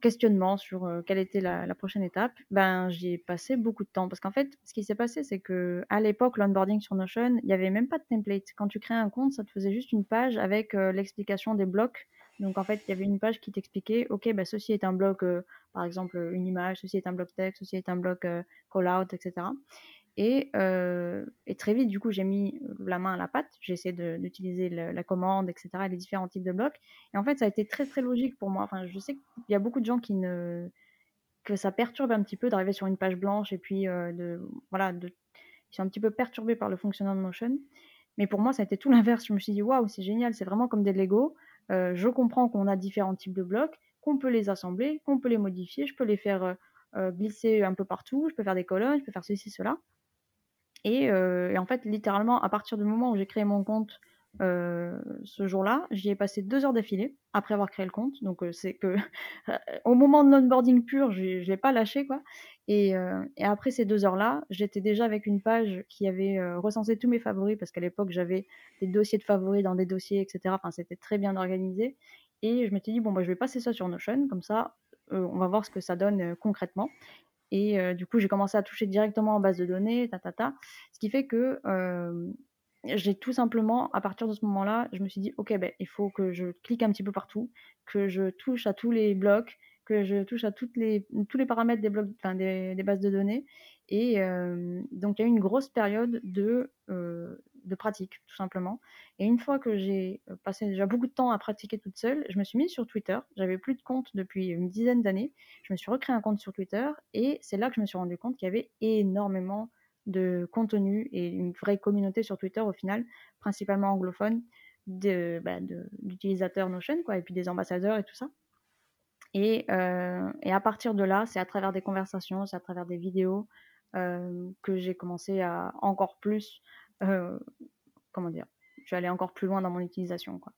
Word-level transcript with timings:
questionnement 0.00 0.56
sur 0.56 1.02
quelle 1.06 1.18
était 1.18 1.40
la, 1.40 1.74
prochaine 1.74 2.02
étape, 2.02 2.32
ben 2.50 2.88
j'y 2.90 3.14
ai 3.14 3.18
passé 3.18 3.56
beaucoup 3.56 3.84
de 3.84 3.88
temps 3.88 4.08
parce 4.08 4.20
qu'en 4.20 4.30
fait, 4.30 4.58
ce 4.64 4.72
qui 4.74 4.84
s'est 4.84 4.94
passé, 4.94 5.24
c'est 5.24 5.38
que 5.38 5.84
à 5.88 6.00
l'époque, 6.00 6.36
l'onboarding 6.36 6.80
sur 6.80 6.94
Notion, 6.94 7.38
il 7.42 7.46
n'y 7.46 7.52
avait 7.52 7.70
même 7.70 7.88
pas 7.88 7.98
de 7.98 8.04
template. 8.08 8.44
Quand 8.56 8.68
tu 8.68 8.80
crées 8.80 8.94
un 8.94 9.10
compte, 9.10 9.32
ça 9.32 9.44
te 9.44 9.50
faisait 9.50 9.72
juste 9.72 9.92
une 9.92 10.04
page 10.04 10.36
avec 10.36 10.72
l'explication 10.72 11.54
des 11.54 11.66
blocs. 11.66 12.08
Donc 12.40 12.58
en 12.58 12.64
fait, 12.64 12.82
il 12.86 12.90
y 12.90 12.92
avait 12.92 13.04
une 13.04 13.20
page 13.20 13.40
qui 13.40 13.52
t'expliquait, 13.52 14.06
ok, 14.10 14.32
ben 14.34 14.44
ceci 14.44 14.72
est 14.72 14.84
un 14.84 14.92
bloc, 14.92 15.24
par 15.72 15.84
exemple 15.84 16.30
une 16.32 16.46
image, 16.46 16.78
ceci 16.80 16.96
est 16.96 17.06
un 17.06 17.12
bloc 17.12 17.28
texte, 17.34 17.60
ceci 17.60 17.76
est 17.76 17.88
un 17.88 17.96
bloc 17.96 18.26
call 18.72 18.88
out, 18.88 19.12
etc. 19.12 19.46
Euh, 20.20 21.24
et, 21.46 21.54
très 21.56 21.74
vite, 21.74 21.88
du 21.88 21.98
coup, 21.98 22.10
j'ai 22.10 22.24
mis 22.24 22.60
la 22.78 22.98
main 22.98 23.14
à 23.14 23.16
la 23.16 23.28
pâte. 23.28 23.50
J'ai 23.60 23.72
essayé 23.72 24.18
d'utiliser 24.18 24.68
la 24.68 25.04
commande, 25.04 25.48
etc., 25.50 25.70
les 25.90 25.96
différents 25.96 26.28
types 26.28 26.44
de 26.44 26.52
blocs. 26.52 26.78
Et 27.12 27.18
en 27.18 27.24
fait, 27.24 27.38
ça 27.38 27.44
a 27.44 27.48
été 27.48 27.66
très, 27.66 27.86
très 27.86 28.00
logique 28.00 28.38
pour 28.38 28.50
moi. 28.50 28.62
Enfin, 28.62 28.86
je 28.86 28.98
sais 28.98 29.14
qu'il 29.14 29.44
y 29.48 29.54
a 29.54 29.58
beaucoup 29.58 29.80
de 29.80 29.86
gens 29.86 29.98
qui 29.98 30.14
ne 30.14 30.68
que 31.44 31.56
ça 31.56 31.70
perturbe 31.72 32.10
un 32.10 32.22
petit 32.22 32.38
peu 32.38 32.48
d'arriver 32.48 32.72
sur 32.72 32.86
une 32.86 32.96
page 32.96 33.16
blanche 33.16 33.52
et 33.52 33.58
puis 33.58 33.86
euh, 33.86 34.12
de 34.12 34.40
voilà 34.70 34.94
de 34.94 35.08
ils 35.08 35.76
sont 35.76 35.82
un 35.82 35.88
petit 35.88 36.00
peu 36.00 36.10
perturbés 36.10 36.56
par 36.56 36.70
le 36.70 36.76
fonctionnement 36.78 37.14
de 37.14 37.20
Notion. 37.20 37.58
Mais 38.16 38.26
pour 38.26 38.40
moi, 38.40 38.54
ça 38.54 38.62
a 38.62 38.64
été 38.64 38.78
tout 38.78 38.90
l'inverse. 38.90 39.26
Je 39.26 39.34
me 39.34 39.38
suis 39.38 39.52
dit 39.52 39.62
waouh, 39.62 39.88
c'est 39.88 40.02
génial, 40.02 40.32
c'est 40.34 40.46
vraiment 40.46 40.68
comme 40.68 40.82
des 40.82 40.94
Lego. 40.94 41.34
Euh, 41.70 41.94
je 41.94 42.08
comprends 42.08 42.48
qu'on 42.48 42.66
a 42.66 42.76
différents 42.76 43.14
types 43.14 43.34
de 43.34 43.42
blocs, 43.42 43.78
qu'on 44.00 44.16
peut 44.18 44.30
les 44.30 44.48
assembler, 44.48 45.02
qu'on 45.04 45.18
peut 45.18 45.28
les 45.28 45.38
modifier, 45.38 45.86
je 45.86 45.94
peux 45.94 46.04
les 46.04 46.16
faire 46.16 46.56
glisser 46.96 47.64
un 47.64 47.74
peu 47.74 47.84
partout, 47.84 48.28
je 48.30 48.36
peux 48.36 48.44
faire 48.44 48.54
des 48.54 48.64
colonnes, 48.64 49.00
je 49.00 49.04
peux 49.04 49.10
faire 49.10 49.24
ceci, 49.24 49.50
cela. 49.50 49.78
Euh, 50.86 51.50
et, 51.50 51.58
en 51.58 51.66
fait, 51.66 51.84
littéralement, 51.84 52.40
à 52.40 52.48
partir 52.48 52.78
du 52.78 52.84
moment 52.84 53.10
où 53.10 53.16
j'ai 53.16 53.26
créé 53.26 53.44
mon 53.44 53.64
compte 53.64 54.00
euh, 54.42 54.98
ce 55.22 55.46
jour-là, 55.46 55.86
j'y 55.92 56.10
ai 56.10 56.16
passé 56.16 56.42
deux 56.42 56.64
heures 56.64 56.72
d'affilée 56.72 57.14
après 57.32 57.54
avoir 57.54 57.70
créé 57.70 57.86
le 57.86 57.92
compte. 57.92 58.14
Donc 58.22 58.42
euh, 58.42 58.50
c'est 58.50 58.74
que 58.74 58.96
au 59.84 59.94
moment 59.94 60.24
de 60.24 60.30
l'onboarding 60.30 60.84
pur, 60.84 61.12
je 61.12 61.22
ne 61.22 61.44
l'ai 61.44 61.56
pas 61.56 61.70
lâché 61.70 62.04
quoi. 62.04 62.20
Et, 62.66 62.94
après 63.40 63.70
ces 63.70 63.84
deux 63.84 64.04
heures-là, 64.04 64.42
j'étais 64.50 64.80
déjà 64.80 65.04
avec 65.04 65.26
une 65.26 65.40
page 65.40 65.84
qui 65.88 66.08
avait 66.08 66.38
recensé 66.56 66.96
tous 66.98 67.08
mes 67.08 67.20
favoris 67.20 67.56
parce 67.56 67.70
qu'à 67.70 67.80
l'époque 67.80 68.10
j'avais 68.10 68.46
des 68.80 68.88
dossiers 68.88 69.18
de 69.18 69.22
favoris 69.22 69.62
dans 69.62 69.76
des 69.76 69.86
dossiers, 69.86 70.20
etc. 70.20 70.40
Enfin 70.46 70.72
c'était 70.72 70.96
très 70.96 71.18
bien 71.18 71.36
organisé. 71.36 71.96
Et 72.42 72.66
je 72.66 72.74
m'étais 72.74 72.90
dit 72.90 73.00
bon 73.00 73.12
bah 73.12 73.22
je 73.22 73.28
vais 73.28 73.36
passer 73.36 73.60
ça 73.60 73.72
sur 73.72 73.86
Notion 73.86 74.26
comme 74.26 74.42
ça. 74.42 74.74
on 75.12 75.38
va 75.38 75.46
voir 75.46 75.64
ce 75.64 75.70
que 75.70 75.80
ça 75.80 75.94
donne 75.94 76.34
concrètement. 76.36 76.88
Et 77.50 77.78
euh, 77.78 77.94
du 77.94 78.06
coup, 78.06 78.18
j'ai 78.18 78.28
commencé 78.28 78.56
à 78.56 78.62
toucher 78.62 78.86
directement 78.86 79.36
en 79.36 79.40
base 79.40 79.58
de 79.58 79.66
données, 79.66 80.08
ta. 80.08 80.54
Ce 80.92 80.98
qui 80.98 81.10
fait 81.10 81.26
que 81.26 81.60
euh, 81.66 82.32
j'ai 82.84 83.14
tout 83.14 83.32
simplement, 83.32 83.90
à 83.92 84.00
partir 84.00 84.28
de 84.28 84.34
ce 84.34 84.44
moment-là, 84.44 84.88
je 84.92 85.02
me 85.02 85.08
suis 85.08 85.20
dit, 85.20 85.32
OK, 85.36 85.56
ben, 85.56 85.70
il 85.78 85.88
faut 85.88 86.10
que 86.10 86.32
je 86.32 86.52
clique 86.62 86.82
un 86.82 86.90
petit 86.90 87.02
peu 87.02 87.12
partout, 87.12 87.50
que 87.86 88.08
je 88.08 88.30
touche 88.30 88.66
à 88.66 88.74
tous 88.74 88.90
les 88.90 89.14
blocs, 89.14 89.58
que 89.84 90.04
je 90.04 90.22
touche 90.24 90.44
à 90.44 90.52
les, 90.76 91.06
tous 91.28 91.38
les 91.38 91.46
paramètres 91.46 91.82
des, 91.82 92.74
des 92.74 92.82
bases 92.82 93.00
de 93.00 93.10
données. 93.10 93.44
Et 93.88 94.20
euh, 94.20 94.82
donc, 94.92 95.18
il 95.18 95.22
y 95.22 95.24
a 95.24 95.28
eu 95.28 95.30
une 95.30 95.40
grosse 95.40 95.68
période 95.68 96.20
de, 96.24 96.72
de 97.64 97.74
pratique, 97.74 98.20
tout 98.26 98.36
simplement. 98.36 98.80
Et 99.18 99.24
une 99.24 99.38
fois 99.38 99.58
que 99.58 99.76
j'ai 99.76 100.20
passé 100.42 100.66
déjà 100.66 100.86
beaucoup 100.86 101.06
de 101.06 101.12
temps 101.12 101.30
à 101.30 101.38
pratiquer 101.38 101.78
toute 101.78 101.96
seule, 101.96 102.24
je 102.28 102.38
me 102.38 102.44
suis 102.44 102.58
mise 102.58 102.70
sur 102.70 102.86
Twitter. 102.86 103.18
J'avais 103.36 103.58
plus 103.58 103.74
de 103.74 103.82
compte 103.82 104.08
depuis 104.14 104.48
une 104.48 104.68
dizaine 104.68 105.02
d'années. 105.02 105.32
Je 105.62 105.72
me 105.72 105.76
suis 105.76 105.90
recréé 105.90 106.16
un 106.16 106.20
compte 106.20 106.40
sur 106.40 106.52
Twitter 106.52 106.88
et 107.12 107.38
c'est 107.42 107.56
là 107.56 107.68
que 107.68 107.76
je 107.76 107.80
me 107.80 107.86
suis 107.86 107.98
rendu 107.98 108.18
compte 108.18 108.36
qu'il 108.36 108.46
y 108.46 108.50
avait 108.50 108.70
énormément 108.80 109.70
de 110.06 110.48
contenu 110.52 111.08
et 111.12 111.28
une 111.28 111.52
vraie 111.52 111.78
communauté 111.78 112.22
sur 112.22 112.36
Twitter 112.36 112.60
au 112.60 112.72
final, 112.72 113.04
principalement 113.40 113.88
anglophone, 113.88 114.42
bah, 114.86 115.60
d'utilisateurs 116.02 116.68
de, 116.68 116.72
Notion, 116.72 117.02
quoi, 117.04 117.16
et 117.16 117.22
puis 117.22 117.34
des 117.34 117.48
ambassadeurs 117.48 117.98
et 117.98 118.04
tout 118.04 118.14
ça. 118.14 118.28
Et, 119.32 119.64
euh, 119.70 120.30
et 120.42 120.52
à 120.52 120.60
partir 120.60 120.94
de 120.94 121.02
là, 121.02 121.24
c'est 121.26 121.40
à 121.40 121.44
travers 121.44 121.72
des 121.72 121.82
conversations, 121.82 122.46
c'est 122.46 122.56
à 122.56 122.60
travers 122.60 122.86
des 122.86 122.96
vidéos 122.96 123.48
euh, 123.96 124.50
que 124.62 124.76
j'ai 124.76 124.94
commencé 124.94 125.40
à 125.40 125.72
encore 125.80 126.18
plus 126.18 126.60
euh, 127.02 127.38
comment 128.12 128.30
dire, 128.30 128.46
je 128.78 128.86
suis 128.86 128.96
allé 128.96 129.08
encore 129.08 129.32
plus 129.32 129.46
loin 129.46 129.60
dans 129.62 129.70
mon 129.70 129.80
utilisation. 129.80 130.38
Quoi. 130.38 130.52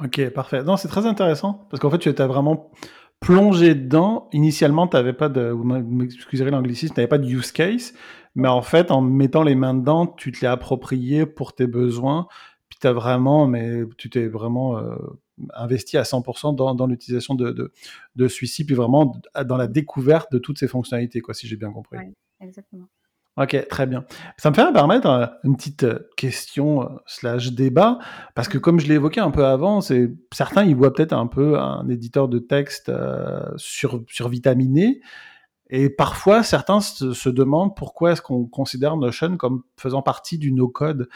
Ok, 0.00 0.30
parfait. 0.30 0.62
Non, 0.62 0.76
c'est 0.76 0.88
très 0.88 1.06
intéressant 1.06 1.66
parce 1.70 1.80
qu'en 1.80 1.90
fait, 1.90 1.98
tu 1.98 2.08
étais 2.08 2.26
vraiment 2.26 2.70
plongé 3.20 3.74
dedans. 3.74 4.28
Initialement, 4.32 4.88
tu 4.88 4.96
n'avais 4.96 5.12
pas 5.12 5.28
de, 5.28 5.50
vous 5.50 5.64
m'excuserez 5.64 6.50
l'anglicisme, 6.50 6.94
tu 6.94 7.00
n'avais 7.00 7.08
pas 7.08 7.18
de 7.18 7.28
use 7.28 7.52
case, 7.52 7.94
mais 8.34 8.48
en 8.48 8.62
fait, 8.62 8.90
en 8.90 9.02
mettant 9.02 9.42
les 9.42 9.54
mains 9.54 9.74
dedans, 9.74 10.06
tu 10.06 10.32
te 10.32 10.40
l'es 10.40 10.48
approprié 10.48 11.26
pour 11.26 11.54
tes 11.54 11.66
besoins. 11.66 12.26
Puis 12.68 12.78
vraiment, 12.88 13.46
mais 13.46 13.82
tu 13.98 14.08
t'es 14.08 14.28
vraiment 14.28 14.78
euh, 14.78 14.96
investi 15.54 15.98
à 15.98 16.02
100% 16.02 16.54
dans, 16.54 16.74
dans 16.74 16.86
l'utilisation 16.86 17.34
de, 17.34 17.50
de, 17.50 17.72
de 18.16 18.28
celui-ci, 18.28 18.64
puis 18.64 18.74
vraiment 18.74 19.12
dans 19.44 19.56
la 19.56 19.66
découverte 19.66 20.32
de 20.32 20.38
toutes 20.38 20.58
ces 20.58 20.68
fonctionnalités, 20.68 21.20
quoi, 21.20 21.34
si 21.34 21.46
j'ai 21.46 21.56
bien 21.56 21.72
compris. 21.72 21.98
Ouais, 21.98 22.12
exactement. 22.40 22.88
Ok, 23.36 23.68
très 23.68 23.86
bien. 23.86 24.04
Ça 24.38 24.50
me 24.50 24.54
fait 24.54 24.72
permettre 24.72 25.06
euh, 25.06 25.26
une 25.44 25.56
petite 25.56 25.84
euh, 25.84 26.10
question 26.16 26.82
euh, 26.82 26.86
slash 27.06 27.52
débat, 27.52 27.98
parce 28.34 28.48
que 28.48 28.58
comme 28.58 28.80
je 28.80 28.88
l'ai 28.88 28.96
évoqué 28.96 29.20
un 29.20 29.30
peu 29.30 29.46
avant, 29.46 29.80
c'est 29.80 30.10
certains 30.32 30.64
ils 30.64 30.74
voient 30.74 30.92
peut-être 30.92 31.12
un 31.12 31.28
peu 31.28 31.58
un 31.58 31.88
éditeur 31.88 32.28
de 32.28 32.38
texte 32.38 32.92
sur, 33.56 34.02
survitaminé, 34.08 35.00
et 35.70 35.88
parfois 35.90 36.42
certains 36.42 36.80
se, 36.80 37.28
demandent 37.28 37.76
pourquoi 37.76 38.12
est-ce 38.12 38.22
qu'on 38.22 38.46
considère 38.46 38.96
Notion 38.96 39.36
comme 39.36 39.62
faisant 39.76 40.02
partie 40.02 40.36
du 40.36 40.52
no-code. 40.52 41.08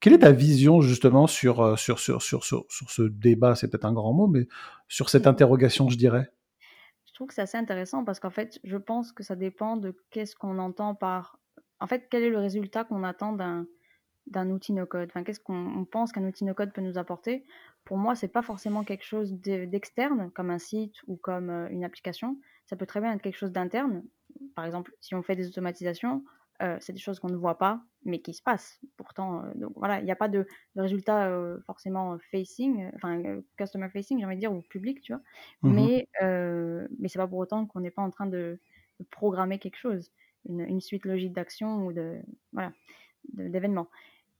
Quelle 0.00 0.14
est 0.14 0.20
ta 0.20 0.32
vision 0.32 0.80
justement 0.80 1.26
sur, 1.26 1.78
sur, 1.78 1.98
sur, 1.98 2.22
sur, 2.22 2.44
sur, 2.44 2.64
sur 2.68 2.90
ce 2.90 3.02
débat? 3.02 3.54
C'est 3.54 3.68
peut-être 3.68 3.84
un 3.84 3.92
grand 3.92 4.14
mot, 4.14 4.26
mais 4.26 4.48
sur 4.88 5.10
cette 5.10 5.26
interrogation, 5.26 5.88
je 5.90 5.98
dirais. 5.98 6.30
Je 7.04 7.12
trouve 7.12 7.28
que 7.28 7.34
c'est 7.34 7.42
assez 7.42 7.58
intéressant 7.58 8.04
parce 8.04 8.20
qu'en 8.20 8.30
fait, 8.30 8.58
je 8.64 8.76
pense 8.76 9.12
que 9.12 9.22
ça 9.22 9.36
dépend 9.36 9.76
de 9.76 9.94
qu'est-ce 10.10 10.36
qu'on 10.36 10.58
entend 10.58 10.94
par 10.94 11.38
en 11.80 11.86
fait, 11.86 12.08
quel 12.10 12.22
est 12.22 12.30
le 12.30 12.38
résultat 12.38 12.84
qu'on 12.84 13.04
attend 13.04 13.32
d'un 13.32 13.66
d'un 14.30 14.50
outil 14.50 14.72
no-code 14.72 15.08
Enfin, 15.10 15.24
qu'est-ce 15.24 15.40
qu'on 15.40 15.86
pense 15.90 16.12
qu'un 16.12 16.24
outil 16.24 16.44
no-code 16.44 16.72
peut 16.72 16.80
nous 16.80 16.98
apporter? 16.98 17.44
Pour 17.84 17.96
moi, 17.96 18.14
c'est 18.14 18.28
pas 18.28 18.42
forcément 18.42 18.84
quelque 18.84 19.04
chose 19.04 19.32
d'externe, 19.32 20.30
comme 20.34 20.50
un 20.50 20.58
site 20.58 20.96
ou 21.06 21.16
comme 21.16 21.50
euh, 21.50 21.68
une 21.70 21.84
application. 21.84 22.38
Ça 22.66 22.76
peut 22.76 22.86
très 22.86 23.00
bien 23.00 23.12
être 23.12 23.22
quelque 23.22 23.38
chose 23.38 23.52
d'interne. 23.52 24.04
Par 24.54 24.64
exemple, 24.64 24.92
si 25.00 25.14
on 25.14 25.22
fait 25.22 25.36
des 25.36 25.48
automatisations, 25.48 26.22
euh, 26.60 26.76
c'est 26.80 26.92
des 26.92 26.98
choses 26.98 27.18
qu'on 27.20 27.30
ne 27.30 27.36
voit 27.36 27.56
pas, 27.56 27.80
mais 28.04 28.20
qui 28.20 28.34
se 28.34 28.42
passent. 28.42 28.80
Pourtant, 28.96 29.44
euh, 29.44 29.54
donc 29.54 29.72
voilà, 29.76 30.00
il 30.00 30.04
n'y 30.04 30.10
a 30.10 30.16
pas 30.16 30.28
de, 30.28 30.46
résultat 30.76 31.32
forcément 31.66 32.18
facing, 32.30 32.90
enfin 32.96 33.22
customer 33.56 33.88
facing, 33.88 34.18
j'ai 34.18 34.26
envie 34.26 34.34
de 34.34 34.40
dire, 34.40 34.52
ou 34.52 34.60
public, 34.62 35.00
tu 35.00 35.12
vois. 35.12 35.22
Mmh 35.62 35.72
mais 35.72 36.08
mais 36.98 37.08
c'est 37.08 37.18
pas 37.18 37.28
pour 37.28 37.38
autant 37.38 37.66
qu'on 37.66 37.80
n'est 37.80 37.90
pas 37.90 38.02
en 38.02 38.10
train 38.10 38.26
de, 38.26 38.60
programmer 39.10 39.58
quelque 39.58 39.76
chose, 39.76 40.10
une, 40.48 40.80
suite 40.80 41.04
logique 41.04 41.32
d'actions 41.32 41.86
ou 41.86 41.92
de 41.92 42.18
voilà 42.52 42.72
d'événements. 43.32 43.88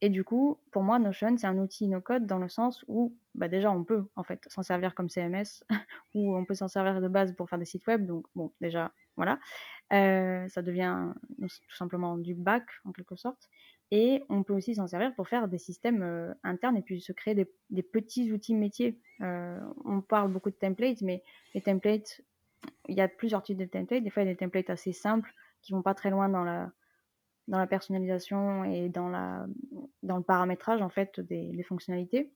Et 0.01 0.11
du 0.11 0.23
coup, 0.23 0.59
pour 0.71 0.83
moi, 0.83 0.99
Notion, 0.99 1.37
c'est 1.37 1.47
un 1.47 1.59
outil 1.59 1.89
no-code 1.89 2.25
dans 2.25 2.39
le 2.39 2.49
sens 2.49 2.85
où, 2.87 3.17
bah 3.35 3.49
déjà, 3.49 3.71
on 3.73 3.83
peut 3.83 4.07
en 4.15 4.23
fait 4.23 4.41
s'en 4.49 4.63
servir 4.63 4.95
comme 4.95 5.09
CMS, 5.09 5.65
ou 6.15 6.37
on 6.37 6.45
peut 6.45 6.55
s'en 6.55 6.69
servir 6.69 7.01
de 7.01 7.09
base 7.09 7.35
pour 7.35 7.49
faire 7.49 7.59
des 7.59 7.65
sites 7.65 7.87
web. 7.87 8.07
Donc, 8.07 8.27
bon, 8.37 8.53
déjà, 8.61 8.93
voilà. 9.17 9.41
Euh, 9.93 10.47
ça 10.49 10.63
devient 10.63 11.13
tout 11.41 11.75
simplement 11.77 12.17
du 12.17 12.35
back, 12.35 12.65
en 12.85 12.93
quelque 12.93 13.17
sorte. 13.17 13.49
Et 13.91 14.23
on 14.29 14.43
peut 14.43 14.53
aussi 14.53 14.75
s'en 14.75 14.87
servir 14.87 15.15
pour 15.15 15.29
faire 15.29 15.49
des 15.49 15.59
systèmes 15.59 16.03
euh, 16.03 16.33
internes 16.45 16.77
et 16.77 16.83
puis 16.83 17.01
se 17.01 17.13
créer 17.13 17.35
des, 17.35 17.83
petits 17.83 18.31
outils 18.33 18.55
métiers. 18.55 19.01
Euh, 19.23 19.59
on 19.85 20.01
parle 20.01 20.31
beaucoup 20.31 20.51
de 20.51 20.57
templates, 20.57 21.01
mais 21.01 21.25
les 21.55 21.63
templates, 21.63 22.21
il 22.89 22.97
y 22.97 23.01
a 23.01 23.09
plusieurs 23.09 23.43
types 23.43 23.57
de 23.57 23.65
templates. 23.65 24.05
Des 24.05 24.11
fois, 24.11 24.23
il 24.23 24.27
y 24.27 24.29
a 24.29 24.33
des 24.33 24.39
templates 24.39 24.71
assez 24.71 24.93
simples 24.93 25.33
qui 25.69 25.75
vont 25.75 25.83
pas 25.83 25.95
très 25.95 26.09
loin 26.09 26.31
dans 26.31 26.45
la, 26.45 26.73
dans 27.47 27.59
la 27.59 27.67
personnalisation 27.67 28.65
et 28.65 28.89
dans, 28.89 29.11
la, 29.11 29.47
dans 30.03 30.17
le 30.17 30.23
paramétrage 30.23 30.81
en 30.81 30.89
fait 30.89 31.21
des, 31.21 31.63
fonctionnalités. 31.63 32.33